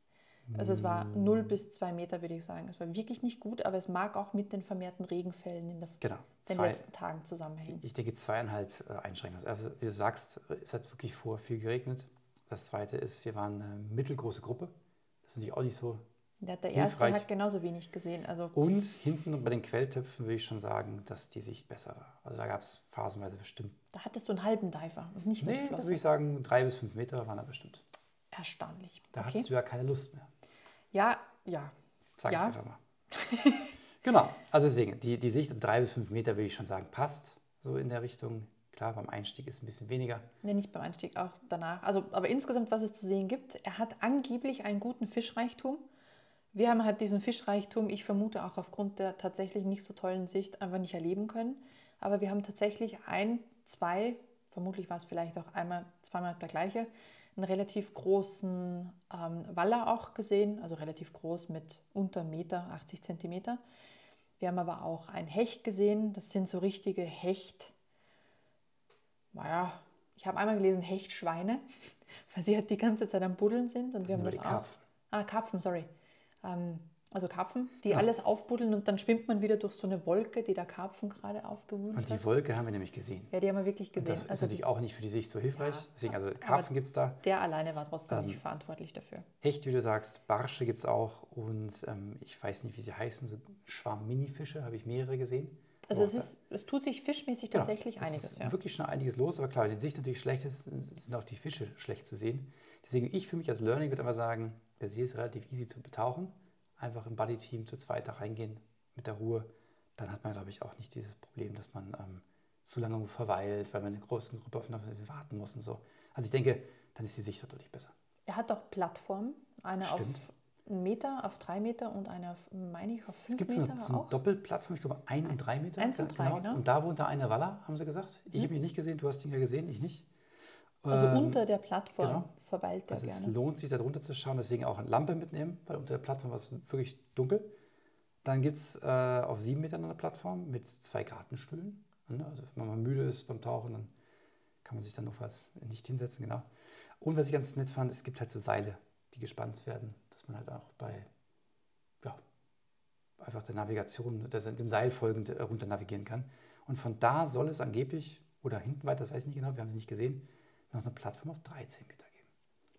Also 0.57 0.73
es 0.73 0.83
war 0.83 1.05
0 1.05 1.43
bis 1.43 1.71
2 1.71 1.93
Meter, 1.93 2.21
würde 2.21 2.35
ich 2.35 2.43
sagen. 2.45 2.67
Es 2.69 2.79
war 2.79 2.93
wirklich 2.93 3.21
nicht 3.23 3.39
gut, 3.39 3.65
aber 3.65 3.77
es 3.77 3.87
mag 3.87 4.17
auch 4.17 4.33
mit 4.33 4.51
den 4.51 4.61
vermehrten 4.61 5.05
Regenfällen 5.05 5.69
in 5.69 5.79
der, 5.79 5.89
Genau. 5.99 6.17
den 6.49 6.55
Zwei- 6.57 6.67
letzten 6.67 6.91
Tagen 6.91 7.23
zusammenhängen. 7.25 7.79
Ich 7.81 7.93
denke 7.93 8.13
zweieinhalb 8.13 8.71
äh, 8.89 8.93
Einschränkungen. 9.05 9.47
Also 9.47 9.71
wie 9.79 9.85
du 9.85 9.91
sagst, 9.91 10.41
es 10.61 10.73
hat 10.73 10.91
wirklich 10.91 11.15
vor 11.15 11.37
viel 11.37 11.59
geregnet. 11.59 12.07
Das 12.49 12.65
zweite 12.67 12.97
ist, 12.97 13.23
wir 13.25 13.35
waren 13.35 13.61
eine 13.61 13.75
mittelgroße 13.91 14.41
Gruppe. 14.41 14.67
Das 15.21 15.31
ist 15.31 15.37
natürlich 15.37 15.53
auch 15.57 15.63
nicht 15.63 15.75
so. 15.75 15.97
Ja, 16.41 16.57
der 16.57 16.73
erste 16.73 16.97
Hilfreich. 17.05 17.21
hat 17.21 17.27
genauso 17.29 17.61
wenig 17.61 17.93
gesehen. 17.93 18.25
Also 18.25 18.51
Und 18.53 18.83
hinten 18.83 19.41
bei 19.45 19.49
den 19.49 19.61
Quelltöpfen 19.61 20.25
würde 20.25 20.35
ich 20.35 20.43
schon 20.43 20.59
sagen, 20.59 21.01
dass 21.05 21.29
die 21.29 21.39
Sicht 21.39 21.69
besser 21.69 21.95
war. 21.95 22.19
Also 22.25 22.37
da 22.37 22.45
gab 22.47 22.61
es 22.61 22.81
phasenweise 22.89 23.37
bestimmt. 23.37 23.71
da 23.93 23.99
hattest 24.01 24.27
du 24.27 24.33
einen 24.33 24.43
halben 24.43 24.69
Diver 24.69 25.09
und 25.15 25.25
nicht 25.25 25.45
nur 25.45 25.53
Nee, 25.55 25.61
da 25.61 25.67
Flosse. 25.67 25.83
würde 25.83 25.95
ich 25.95 26.01
sagen, 26.01 26.43
drei 26.43 26.65
bis 26.65 26.75
fünf 26.75 26.95
Meter 26.95 27.25
waren 27.27 27.37
da 27.37 27.43
bestimmt. 27.43 27.81
Erstaunlich. 28.31 29.01
Da 29.13 29.21
okay. 29.21 29.29
hattest 29.29 29.49
du 29.49 29.53
ja 29.53 29.61
keine 29.61 29.83
Lust 29.83 30.13
mehr. 30.13 30.27
Ja, 30.93 31.17
ja. 31.45 31.71
Sag 32.17 32.31
Ja. 32.31 32.49
ich 32.49 32.55
einfach 32.57 32.65
mal. 32.65 32.77
genau. 34.03 34.29
Also 34.51 34.67
deswegen, 34.67 34.99
die, 34.99 35.17
die 35.17 35.29
Sicht, 35.29 35.49
also 35.49 35.61
drei 35.61 35.79
bis 35.81 35.91
fünf 35.91 36.09
Meter 36.09 36.35
würde 36.37 36.45
ich 36.45 36.55
schon 36.55 36.65
sagen, 36.65 36.87
passt 36.89 37.35
so 37.59 37.77
in 37.77 37.89
der 37.89 38.01
Richtung. 38.01 38.47
Klar, 38.71 38.93
beim 38.93 39.09
Einstieg 39.09 39.47
ist 39.47 39.61
ein 39.61 39.65
bisschen 39.67 39.89
weniger. 39.89 40.19
Nee, 40.41 40.53
nicht 40.53 40.71
beim 40.71 40.81
Einstieg, 40.81 41.15
auch 41.17 41.29
danach. 41.49 41.83
Also, 41.83 42.05
aber 42.11 42.29
insgesamt, 42.29 42.71
was 42.71 42.81
es 42.81 42.93
zu 42.93 43.05
sehen 43.05 43.27
gibt, 43.27 43.55
er 43.65 43.77
hat 43.77 43.95
angeblich 43.99 44.65
einen 44.65 44.79
guten 44.79 45.05
Fischreichtum. 45.05 45.77
Wir 46.53 46.69
haben 46.69 46.83
halt 46.83 47.01
diesen 47.01 47.19
Fischreichtum, 47.19 47.89
ich 47.89 48.03
vermute 48.03 48.43
auch 48.43 48.57
aufgrund 48.57 48.99
der 48.99 49.17
tatsächlich 49.17 49.65
nicht 49.65 49.83
so 49.83 49.93
tollen 49.93 50.27
Sicht, 50.27 50.61
einfach 50.61 50.79
nicht 50.79 50.93
erleben 50.93 51.27
können. 51.27 51.55
Aber 51.99 52.19
wir 52.21 52.29
haben 52.29 52.43
tatsächlich 52.43 52.97
ein, 53.07 53.39
zwei, 53.63 54.15
vermutlich 54.49 54.89
war 54.89 54.97
es 54.97 55.05
vielleicht 55.05 55.37
auch 55.37 55.53
einmal, 55.53 55.85
zweimal 56.01 56.35
der 56.41 56.49
gleiche, 56.49 56.87
einen 57.35 57.45
relativ 57.45 57.93
großen 57.93 58.91
ähm, 59.13 59.45
Waller 59.55 59.93
auch 59.93 60.13
gesehen, 60.13 60.59
also 60.61 60.75
relativ 60.75 61.13
groß 61.13 61.49
mit 61.49 61.81
unter 61.93 62.23
Meter, 62.23 62.67
80 62.71 63.01
Zentimeter. 63.01 63.57
Wir 64.39 64.49
haben 64.49 64.59
aber 64.59 64.83
auch 64.83 65.07
ein 65.07 65.27
Hecht 65.27 65.63
gesehen, 65.63 66.13
das 66.13 66.29
sind 66.31 66.49
so 66.49 66.59
richtige 66.59 67.01
Hecht, 67.03 67.73
naja, 69.31 69.71
ich 70.15 70.27
habe 70.27 70.37
einmal 70.37 70.57
gelesen 70.57 70.81
Hechtschweine, 70.81 71.59
weil 72.35 72.43
sie 72.43 72.55
halt 72.55 72.69
die 72.69 72.77
ganze 72.77 73.07
Zeit 73.07 73.23
am 73.23 73.35
Buddeln 73.35 73.67
sind. 73.69 73.95
Und 73.95 74.03
Das 74.03 74.09
wir 74.09 74.15
haben 74.15 74.23
das 74.23 74.39
auch. 74.39 74.65
Ah, 75.11 75.23
Karpfen, 75.23 75.59
sorry. 75.59 75.85
Ähm, 76.43 76.79
also 77.13 77.27
Karpfen, 77.27 77.69
die 77.83 77.89
Ja. 77.89 77.97
alles 77.97 78.23
aufbuddeln 78.23 78.73
und 78.73 78.87
dann 78.87 78.97
schwimmt 78.97 79.27
man 79.27 79.41
wieder 79.41 79.57
durch 79.57 79.73
so 79.73 79.87
eine 79.87 80.05
Wolke, 80.05 80.43
die 80.43 80.53
der 80.53 80.65
Karpfen 80.65 81.09
gerade 81.09 81.45
aufgewühlt 81.45 81.95
Und 81.95 82.09
hat. 82.09 82.19
die 82.19 82.25
Wolke 82.25 82.55
haben 82.55 82.65
wir 82.65 82.71
nämlich 82.71 82.91
gesehen. 82.91 83.25
Ja, 83.31 83.39
die 83.39 83.49
haben 83.49 83.55
wir 83.57 83.65
wirklich 83.65 83.89
Und 83.89 83.93
gesehen. 84.05 84.05
das 84.13 84.23
ist 84.23 84.29
Also 84.29 84.45
natürlich 84.45 84.61
das- 84.61 84.69
auch 84.69 84.79
nicht 84.81 84.95
für 84.95 85.01
die 85.01 85.09
Sicht 85.09 85.29
so 85.29 85.39
hilfreich. 85.39 85.75
Ja, 85.75 85.81
Deswegen, 85.95 86.15
also 86.15 86.31
Karpfen 86.39 86.73
gibt 86.73 86.87
es 86.87 86.93
da. 86.93 87.15
Der 87.25 87.41
alleine 87.41 87.75
war 87.75 87.85
trotzdem 87.87 88.19
Ähm, 88.19 88.25
nicht 88.25 88.39
verantwortlich 88.39 88.93
dafür. 88.93 89.19
Hecht, 89.41 89.65
wie 89.65 89.71
du 89.71 89.81
sagst, 89.81 90.25
Barsche 90.27 90.65
gibt 90.65 90.79
es 90.79 90.85
auch. 90.85 91.23
Und 91.31 91.85
ähm, 91.87 92.17
ich 92.21 92.41
weiß 92.41 92.63
nicht, 92.63 92.75
wie 92.77 92.81
sie 92.81 92.93
heißen. 92.93 93.27
So 93.27 93.37
Schwarm-Mini-Fische 93.65 94.63
habe 94.63 94.75
ich 94.75 94.85
mehrere 94.85 95.17
gesehen. 95.17 95.49
Also 95.89 96.01
es, 96.03 96.13
ist, 96.13 96.37
es 96.49 96.65
tut 96.65 96.81
sich 96.83 97.01
fischmäßig 97.01 97.51
Genau. 97.51 97.65
tatsächlich 97.65 97.97
Es 97.97 98.01
einiges. 98.03 98.23
ist 98.23 98.39
Ja. 98.39 98.51
wirklich 98.51 98.73
schon 98.73 98.85
einiges 98.85 99.17
los, 99.17 99.37
aber 99.37 99.49
klar, 99.49 99.65
wenn 99.65 99.71
die 99.71 99.79
Sicht 99.79 99.97
natürlich 99.97 100.19
schlecht 100.19 100.45
ist, 100.45 100.63
sind 100.63 101.13
auch 101.13 101.23
die 101.25 101.35
Fische 101.35 101.67
schlecht 101.75 102.07
zu 102.07 102.15
sehen. 102.15 102.51
Deswegen, 102.85 103.13
ich 103.13 103.27
für 103.27 103.35
mich 103.35 103.49
als 103.49 103.59
Learning 103.59 103.91
würde 103.91 104.01
aber 104.01 104.13
sagen, 104.13 104.53
der 104.81 104.87
See 104.89 105.01
ist 105.01 105.17
relativ 105.17 105.51
easy 105.51 105.67
zu 105.67 105.81
betauchen. 105.81 106.31
Einfach 106.83 107.05
im 107.07 107.15
Buddy-Team 107.15 107.65
zu 107.65 107.77
zweit 107.77 108.09
da 108.09 108.13
reingehen 108.13 108.59
mit 108.95 109.07
der 109.07 109.13
Ruhe. 109.13 109.45
Dann 109.95 110.11
hat 110.11 110.23
man, 110.23 110.33
glaube 110.33 110.49
ich, 110.49 110.61
auch 110.61 110.77
nicht 110.77 110.93
dieses 110.95 111.15
Problem, 111.15 111.55
dass 111.55 111.73
man 111.73 111.95
ähm, 111.97 112.21
zu 112.63 112.81
lange 112.81 113.07
verweilt, 113.07 113.73
weil 113.73 113.81
man 113.81 113.93
in 113.93 113.99
einer 113.99 114.05
großen 114.05 114.37
Gruppe 114.39 114.57
auf 114.57 114.69
einen 114.69 115.07
warten 115.07 115.37
muss 115.37 115.55
und 115.55 115.61
so. 115.61 115.81
Also 116.13 116.27
ich 116.27 116.31
denke, 116.31 116.61
dann 116.95 117.05
ist 117.05 117.15
die 117.15 117.21
Sicht 117.21 117.41
doch 117.41 117.47
deutlich 117.47 117.71
besser. 117.71 117.91
Er 118.25 118.35
hat 118.35 118.51
auch 118.51 118.69
Plattformen, 118.69 119.33
eine 119.61 119.85
Stimmt. 119.85 120.17
auf 120.17 120.33
einen 120.69 120.83
Meter, 120.83 121.23
auf 121.23 121.39
drei 121.39 121.61
Meter 121.61 121.93
und 121.93 122.09
eine 122.09 122.31
auf, 122.31 122.49
meine 122.51 122.93
ich, 122.93 123.07
auf 123.07 123.17
Es 123.17 123.25
fünf 123.27 123.37
gibt 123.37 123.51
so 123.51 123.61
Meter 123.61 123.73
eine, 123.73 123.81
so 123.81 123.93
eine 123.93 124.01
auch. 124.01 124.09
Doppelplattform, 124.09 124.75
ich 124.75 124.81
glaube 124.81 125.01
ein 125.05 125.25
und 125.27 125.37
drei 125.37 125.59
Meter. 125.59 125.81
Eins 125.81 125.99
und 125.99 126.17
drei, 126.17 126.31
genau. 126.31 126.55
Und 126.55 126.67
da 126.67 126.83
wohnt 126.83 126.99
da 126.99 127.05
eine 127.05 127.29
Waller, 127.29 127.61
haben 127.65 127.77
sie 127.77 127.85
gesagt. 127.85 128.21
Ich 128.31 128.43
habe 128.43 128.55
ihn 128.55 128.61
nicht 128.61 128.75
gesehen, 128.75 128.97
du 128.97 129.07
hast 129.07 129.23
ihn 129.23 129.31
ja 129.31 129.39
gesehen, 129.39 129.69
ich 129.69 129.81
nicht. 129.81 130.05
Also 130.83 131.07
Ähm, 131.07 131.17
unter 131.17 131.45
der 131.45 131.57
Plattform 131.57 132.07
genau. 132.07 132.29
verweilt 132.37 132.91
er 132.91 132.95
Also 132.95 133.07
es 133.07 133.21
gerne. 133.21 133.33
lohnt 133.33 133.57
sich, 133.57 133.69
da 133.69 133.77
drunter 133.77 134.01
zu 134.01 134.13
schauen, 134.13 134.37
deswegen 134.37 134.65
auch 134.65 134.77
eine 134.77 134.89
Lampe 134.89 135.15
mitnehmen, 135.15 135.57
weil 135.65 135.77
unter 135.77 135.93
der 135.93 136.03
Plattform 136.03 136.31
war 136.31 136.37
es 136.37 136.51
wirklich 136.51 136.99
dunkel. 137.15 137.43
Dann 138.23 138.41
gibt 138.41 138.55
es 138.55 138.75
äh, 138.81 138.87
auf 139.25 139.39
sieben 139.39 139.61
Metern 139.61 139.83
eine 139.83 139.95
Plattform 139.95 140.49
mit 140.49 140.67
zwei 140.67 141.03
Gartenstühlen. 141.03 141.83
Ne? 142.07 142.25
Also 142.25 142.43
wenn 142.55 142.67
man 142.67 142.75
mal 142.75 142.81
müde 142.81 143.03
ist 143.03 143.27
beim 143.27 143.41
Tauchen, 143.41 143.73
dann 143.73 143.87
kann 144.63 144.75
man 144.75 144.83
sich 144.83 144.93
dann 144.93 145.05
noch 145.05 145.19
was 145.19 145.51
nicht 145.67 145.87
hinsetzen, 145.87 146.25
genau. 146.25 146.41
Und 146.99 147.17
was 147.17 147.27
ich 147.27 147.33
ganz 147.33 147.55
nett 147.55 147.69
fand, 147.69 147.91
es 147.91 148.03
gibt 148.03 148.19
halt 148.19 148.31
so 148.31 148.39
Seile, 148.39 148.77
die 149.13 149.19
gespannt 149.19 149.65
werden, 149.67 149.93
dass 150.09 150.27
man 150.27 150.37
halt 150.37 150.49
auch 150.49 150.71
bei, 150.77 151.05
ja, 152.05 152.17
einfach 153.19 153.43
der 153.43 153.55
Navigation, 153.55 154.29
dass 154.29 154.43
dem 154.43 154.69
Seil 154.69 154.89
folgend 154.91 155.29
äh, 155.29 155.41
runter 155.41 155.65
navigieren 155.65 156.05
kann. 156.05 156.25
Und 156.65 156.77
von 156.77 156.99
da 156.99 157.25
soll 157.25 157.49
es 157.49 157.59
angeblich, 157.59 158.21
oder 158.41 158.57
hinten 158.57 158.87
weiter, 158.87 159.03
das 159.03 159.11
weiß 159.11 159.23
ich 159.23 159.27
nicht 159.27 159.35
genau, 159.35 159.53
wir 159.55 159.61
haben 159.61 159.67
sie 159.67 159.75
nicht 159.75 159.89
gesehen, 159.89 160.27
noch 160.73 160.81
eine 160.81 160.93
Plattform 160.93 161.31
auf 161.31 161.39
13 161.41 161.87
Meter 161.87 162.05
geben. 162.15 162.27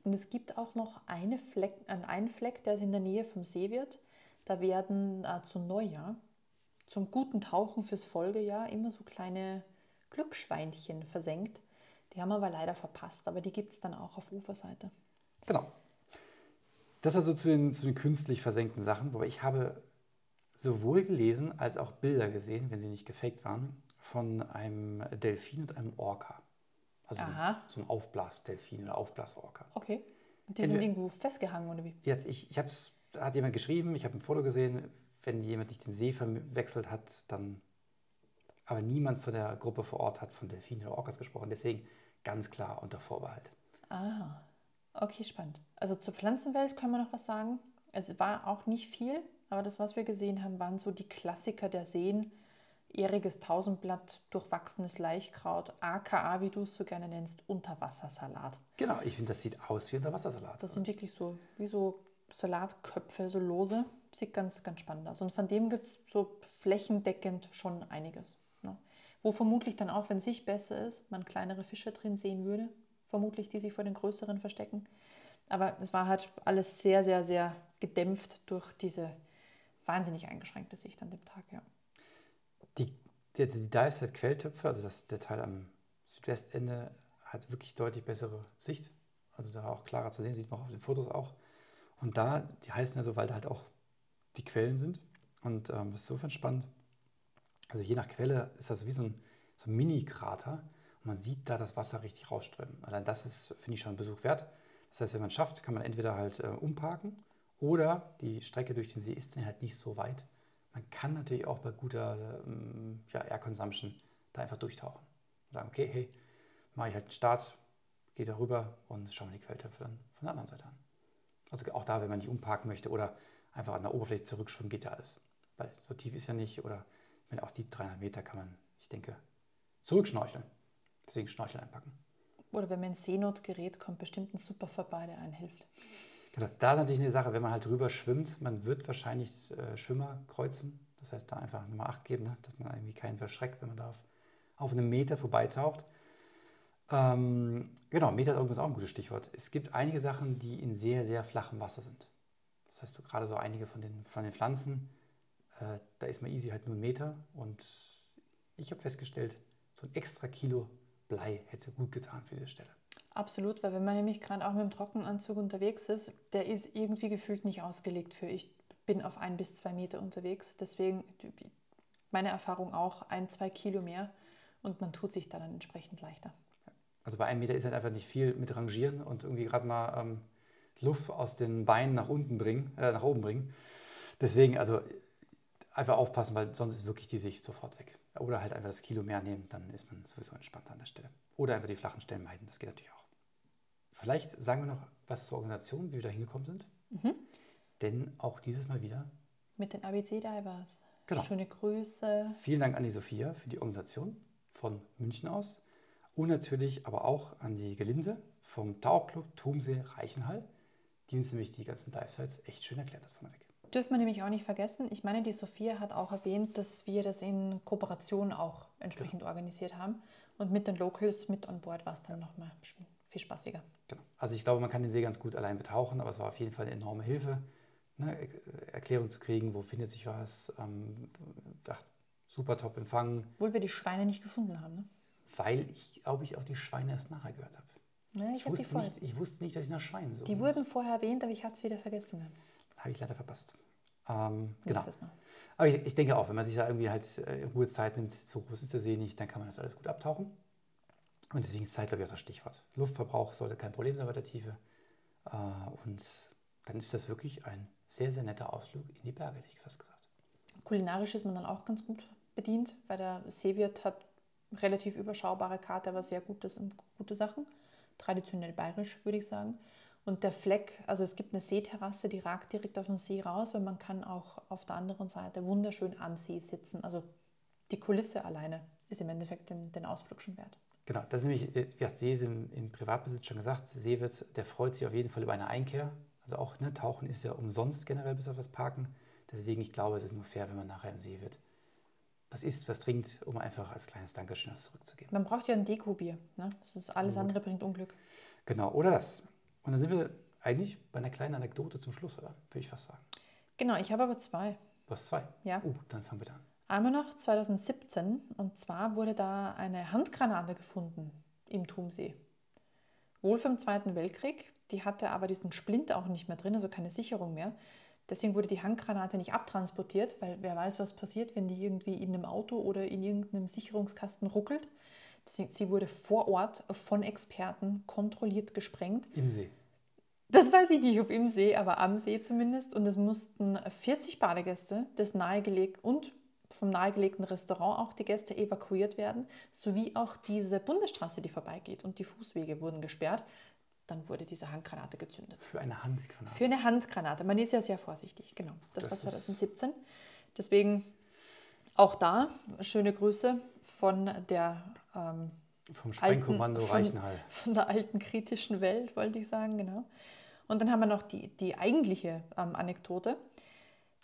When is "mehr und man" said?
173.83-174.93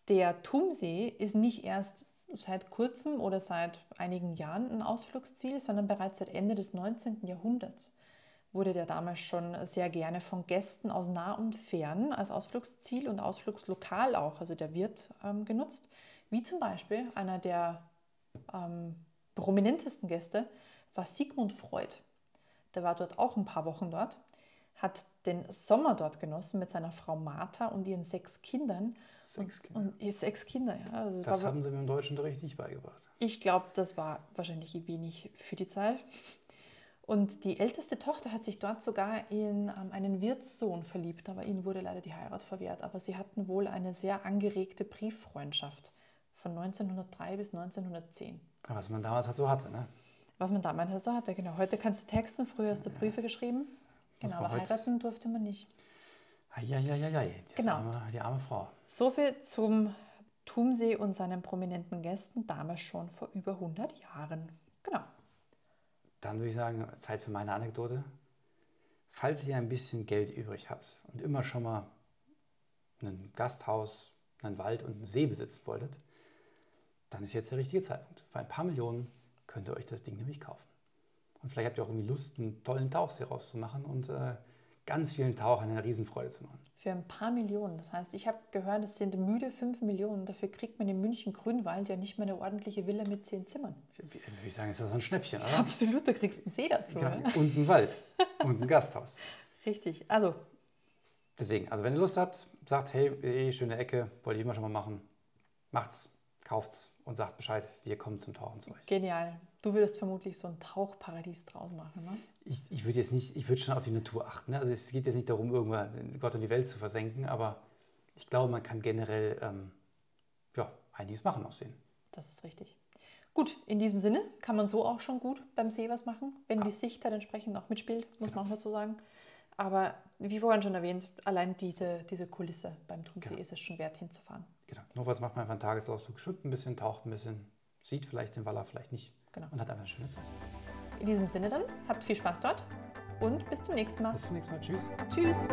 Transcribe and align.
Der 0.08 0.42
Tumsee 0.42 1.08
ist 1.08 1.34
nicht 1.34 1.64
erst 1.64 2.04
seit 2.34 2.70
kurzem 2.70 3.20
oder 3.20 3.40
seit 3.40 3.80
einigen 3.98 4.34
Jahren 4.34 4.70
ein 4.70 4.82
Ausflugsziel, 4.82 5.60
sondern 5.60 5.86
bereits 5.86 6.18
seit 6.18 6.30
Ende 6.30 6.54
des 6.54 6.74
19. 6.74 7.26
Jahrhunderts 7.26 7.92
wurde 8.52 8.72
der 8.72 8.86
damals 8.86 9.20
schon 9.20 9.54
sehr 9.64 9.88
gerne 9.90 10.20
von 10.20 10.46
Gästen 10.46 10.90
aus 10.90 11.08
nah 11.08 11.32
und 11.32 11.54
fern 11.54 12.12
als 12.12 12.30
Ausflugsziel 12.30 13.08
und 13.08 13.20
Ausflugslokal 13.20 14.16
auch, 14.16 14.40
also 14.40 14.54
der 14.54 14.74
wird 14.74 15.10
ähm, 15.22 15.44
genutzt, 15.44 15.88
wie 16.30 16.42
zum 16.42 16.58
Beispiel 16.58 17.10
einer 17.14 17.38
der 17.38 17.82
ähm, 18.52 18.96
prominentesten 19.34 20.08
Gäste 20.08 20.48
war 20.94 21.04
Sigmund 21.04 21.52
Freud. 21.52 21.94
Der 22.74 22.82
war 22.82 22.94
dort 22.94 23.18
auch 23.18 23.36
ein 23.36 23.44
paar 23.44 23.64
Wochen 23.64 23.90
dort, 23.90 24.18
hat 24.80 25.04
den 25.26 25.44
Sommer 25.50 25.94
dort 25.94 26.20
genossen 26.20 26.58
mit 26.58 26.70
seiner 26.70 26.92
Frau 26.92 27.16
Martha 27.16 27.66
und 27.66 27.86
ihren 27.86 28.04
sechs 28.04 28.40
Kindern. 28.42 28.94
Sechs 29.22 29.60
Kinder. 29.60 29.80
Und, 29.80 30.02
und 30.02 30.12
sechs 30.12 30.46
Kinder, 30.46 30.76
ja. 30.76 30.92
Also 30.92 31.22
das 31.22 31.44
haben 31.44 31.62
sie 31.62 31.70
mir 31.70 31.78
im 31.78 31.86
Deutschen 31.86 32.16
Unterricht 32.16 32.42
nicht 32.42 32.56
beigebracht. 32.56 33.08
Ich 33.18 33.40
glaube, 33.40 33.66
das 33.74 33.96
war 33.96 34.20
wahrscheinlich 34.34 34.86
wenig 34.86 35.30
für 35.34 35.56
die 35.56 35.66
Zeit. 35.66 35.98
Und 37.02 37.44
die 37.44 37.58
älteste 37.58 37.98
Tochter 37.98 38.32
hat 38.32 38.44
sich 38.44 38.60
dort 38.60 38.82
sogar 38.82 39.30
in 39.30 39.68
ähm, 39.68 39.90
einen 39.90 40.20
Wirtssohn 40.20 40.84
verliebt, 40.84 41.28
aber 41.28 41.44
ihnen 41.44 41.64
wurde 41.64 41.80
leider 41.80 42.00
die 42.00 42.14
Heirat 42.14 42.42
verwehrt. 42.42 42.82
Aber 42.82 43.00
sie 43.00 43.16
hatten 43.16 43.48
wohl 43.48 43.66
eine 43.66 43.94
sehr 43.94 44.24
angeregte 44.24 44.84
Brieffreundschaft 44.84 45.92
von 46.34 46.56
1903 46.56 47.36
bis 47.36 47.52
1910. 47.52 48.40
Was 48.68 48.88
man 48.88 49.02
damals 49.02 49.26
halt 49.26 49.36
so 49.36 49.48
hatte, 49.48 49.70
ne? 49.70 49.88
Was 50.38 50.52
man 50.52 50.62
damals 50.62 50.90
halt 50.90 51.02
so 51.02 51.12
hatte, 51.12 51.34
genau. 51.34 51.58
Heute 51.58 51.76
kannst 51.76 52.04
du 52.04 52.06
texten, 52.06 52.46
früher 52.46 52.70
hast 52.70 52.86
du 52.86 52.90
Briefe 52.90 53.20
geschrieben. 53.22 53.66
Genau, 54.20 54.37
aber 54.37 54.50
heiraten 54.50 54.98
durfte 54.98 55.28
man 55.28 55.42
nicht. 55.42 55.68
Eieieiei, 56.50 57.44
genau. 57.56 57.74
Arme, 57.74 58.02
die 58.12 58.20
arme 58.20 58.38
Frau. 58.38 58.68
Soviel 58.87 59.40
zum 59.40 59.94
Tumsee 60.44 60.96
und 60.96 61.14
seinen 61.14 61.42
prominenten 61.42 62.02
Gästen, 62.02 62.46
damals 62.46 62.80
schon 62.80 63.09
vor 63.11 63.28
über 63.35 63.52
100 63.52 63.98
Jahren. 64.00 64.50
Genau. 64.83 65.00
Dann 66.20 66.38
würde 66.38 66.50
ich 66.50 66.56
sagen, 66.56 66.87
Zeit 66.96 67.22
für 67.22 67.30
meine 67.30 67.54
Anekdote. 67.54 68.04
Falls 69.11 69.46
ihr 69.46 69.56
ein 69.56 69.68
bisschen 69.68 70.06
Geld 70.06 70.30
übrig 70.30 70.70
habt 70.70 70.98
und 71.12 71.20
immer 71.20 71.42
schon 71.42 71.62
mal 71.62 71.87
ein 73.02 73.33
Gasthaus, 73.35 74.12
einen 74.42 74.59
Wald 74.59 74.83
und 74.83 74.96
einen 74.96 75.06
See 75.06 75.26
besitzen 75.26 75.66
wolltet, 75.66 75.96
dann 77.11 77.22
ist 77.22 77.33
jetzt 77.33 77.50
der 77.50 77.59
richtige 77.59 77.83
Zeitpunkt. 77.83 78.24
Für 78.30 78.38
ein 78.38 78.48
paar 78.48 78.64
Millionen 78.64 79.11
könnt 79.46 79.68
ihr 79.68 79.76
euch 79.76 79.87
das 79.87 80.02
Ding 80.02 80.16
nämlich 80.16 80.40
kaufen. 80.40 80.66
Und 81.42 81.50
vielleicht 81.50 81.68
habt 81.68 81.79
ihr 81.79 81.85
auch 81.85 81.88
irgendwie 81.88 82.09
Lust, 82.09 82.38
einen 82.38 82.62
tollen 82.62 82.90
Tauchsee 82.90 83.24
rauszumachen 83.24 83.85
und 83.85 84.09
äh, 84.09 84.35
ganz 84.87 85.12
vielen 85.12 85.37
Tauchern 85.37 85.70
eine 85.70 85.85
Riesenfreude 85.85 86.31
zu 86.31 86.44
machen. 86.44 86.59
Für 86.76 86.90
ein 86.90 87.07
paar 87.07 87.31
Millionen. 87.31 87.76
Das 87.79 87.92
heißt, 87.92 88.14
ich 88.14 88.26
habe 88.26 88.38
gehört, 88.50 88.85
es 88.85 88.96
sind 88.96 89.16
müde 89.18 89.50
5 89.50 89.83
Millionen. 89.83 90.26
Dafür 90.26 90.50
kriegt 90.50 90.79
man 90.79 90.88
in 90.88 91.00
München 91.00 91.33
Grünwald 91.33 91.88
ja 91.88 91.96
nicht 91.96 92.18
mehr 92.18 92.26
eine 92.26 92.40
ordentliche 92.40 92.87
Villa 92.87 93.05
mit 93.09 93.26
10 93.26 93.46
Zimmern. 93.46 93.74
Wie, 93.98 94.20
wie 94.42 94.46
ich 94.46 94.55
sagen, 94.55 94.70
ist 94.70 94.81
das 94.81 94.88
so 94.88 94.94
ein 94.94 95.00
Schnäppchen, 95.00 95.40
oder? 95.40 95.59
Absolut, 95.59 96.07
du 96.07 96.14
kriegst 96.14 96.40
einen 96.46 96.55
See 96.55 96.68
dazu. 96.68 96.98
Ja. 96.98 97.16
Und 97.37 97.57
einen 97.57 97.68
Wald 97.68 97.96
und 98.42 98.62
ein 98.62 98.66
Gasthaus. 98.66 99.16
Richtig. 99.66 100.05
Also, 100.09 100.35
Deswegen, 101.40 101.72
also 101.72 101.83
wenn 101.83 101.94
ihr 101.94 102.00
Lust 102.00 102.18
habt, 102.18 102.48
sagt, 102.66 102.92
hey, 102.92 103.09
eh, 103.22 103.50
schöne 103.50 103.79
Ecke, 103.79 104.11
wollte 104.24 104.38
ich 104.38 104.44
immer 104.44 104.53
schon 104.53 104.62
mal 104.62 104.68
machen, 104.68 105.00
macht's, 105.70 106.11
kauft's 106.50 106.90
und 107.04 107.14
sagt 107.14 107.36
Bescheid, 107.36 107.68
wir 107.84 107.96
kommen 107.96 108.18
zum 108.18 108.34
Tauchen 108.34 108.58
zu 108.58 108.72
euch. 108.72 108.84
genial. 108.86 109.40
Du 109.62 109.72
würdest 109.72 109.98
vermutlich 109.98 110.36
so 110.36 110.48
ein 110.48 110.58
Tauchparadies 110.58 111.44
draus 111.44 111.70
machen, 111.70 112.04
ne? 112.04 112.16
Ich, 112.44 112.60
ich 112.70 112.84
würde 112.84 112.98
jetzt 112.98 113.12
nicht, 113.12 113.36
ich 113.36 113.48
würde 113.48 113.60
schon 113.62 113.76
auf 113.76 113.84
die 113.84 113.92
Natur 113.92 114.26
achten. 114.26 114.50
Ne? 114.50 114.58
Also 114.58 114.72
es 114.72 114.90
geht 114.90 115.06
jetzt 115.06 115.14
nicht 115.14 115.28
darum, 115.30 115.52
irgendwann 115.54 116.18
Gott 116.18 116.34
und 116.34 116.40
die 116.40 116.50
Welt 116.50 116.66
zu 116.66 116.78
versenken, 116.78 117.26
aber 117.26 117.62
ich 118.16 118.26
glaube, 118.26 118.50
man 118.50 118.62
kann 118.64 118.82
generell 118.82 119.38
ähm, 119.42 119.70
ja, 120.56 120.72
einiges 120.92 121.22
machen 121.22 121.46
aussehen. 121.46 121.72
Das 122.10 122.28
ist 122.30 122.42
richtig. 122.42 122.76
Gut, 123.32 123.56
in 123.66 123.78
diesem 123.78 124.00
Sinne 124.00 124.20
kann 124.40 124.56
man 124.56 124.66
so 124.66 124.84
auch 124.84 124.98
schon 124.98 125.20
gut 125.20 125.40
beim 125.54 125.70
See 125.70 125.88
was 125.88 126.04
machen, 126.04 126.32
wenn 126.48 126.62
die 126.62 126.72
Sicht 126.72 127.04
dann 127.04 127.12
entsprechend 127.12 127.56
auch 127.56 127.68
mitspielt, 127.68 128.08
muss 128.20 128.34
man 128.34 128.46
auch 128.46 128.50
dazu 128.50 128.70
sagen. 128.70 128.96
Aber 129.56 129.94
wie 130.18 130.40
vorhin 130.40 130.62
schon 130.62 130.74
erwähnt, 130.74 131.08
allein 131.24 131.56
diese, 131.58 132.02
diese 132.10 132.26
Kulisse 132.26 132.76
beim 132.88 133.04
Trumsee 133.04 133.28
Genau. 133.30 133.40
ist 133.40 133.52
es 133.52 133.60
schon 133.60 133.78
wert 133.78 133.98
hinzufahren. 133.98 134.44
Genau. 134.70 134.83
Notfalls 134.94 135.20
macht 135.20 135.35
man 135.35 135.42
einfach 135.42 135.52
einen 135.52 135.61
Tagesausflug, 135.61 136.20
schwimmt 136.20 136.44
ein 136.44 136.50
bisschen, 136.50 136.76
taucht 136.76 137.04
ein 137.04 137.11
bisschen, 137.11 137.50
sieht 137.83 138.06
vielleicht 138.06 138.37
den 138.37 138.44
Waller, 138.44 138.64
vielleicht 138.64 138.92
nicht 138.92 139.12
Genau. 139.33 139.48
und 139.50 139.61
hat 139.61 139.68
einfach 139.68 139.80
eine 139.80 139.88
schöne 139.88 140.06
Zeit. 140.09 140.22
In 141.00 141.06
diesem 141.06 141.26
Sinne 141.26 141.48
dann, 141.48 141.62
habt 141.88 142.04
viel 142.04 142.14
Spaß 142.14 142.38
dort 142.38 142.64
und 143.20 143.48
bis 143.50 143.62
zum 143.62 143.74
nächsten 143.74 144.02
Mal. 144.02 144.12
Bis 144.12 144.22
zum 144.22 144.35
nächsten 144.37 144.52
Mal. 144.52 144.61
Tschüss. 144.61 144.90
Tschüss. 145.12 145.44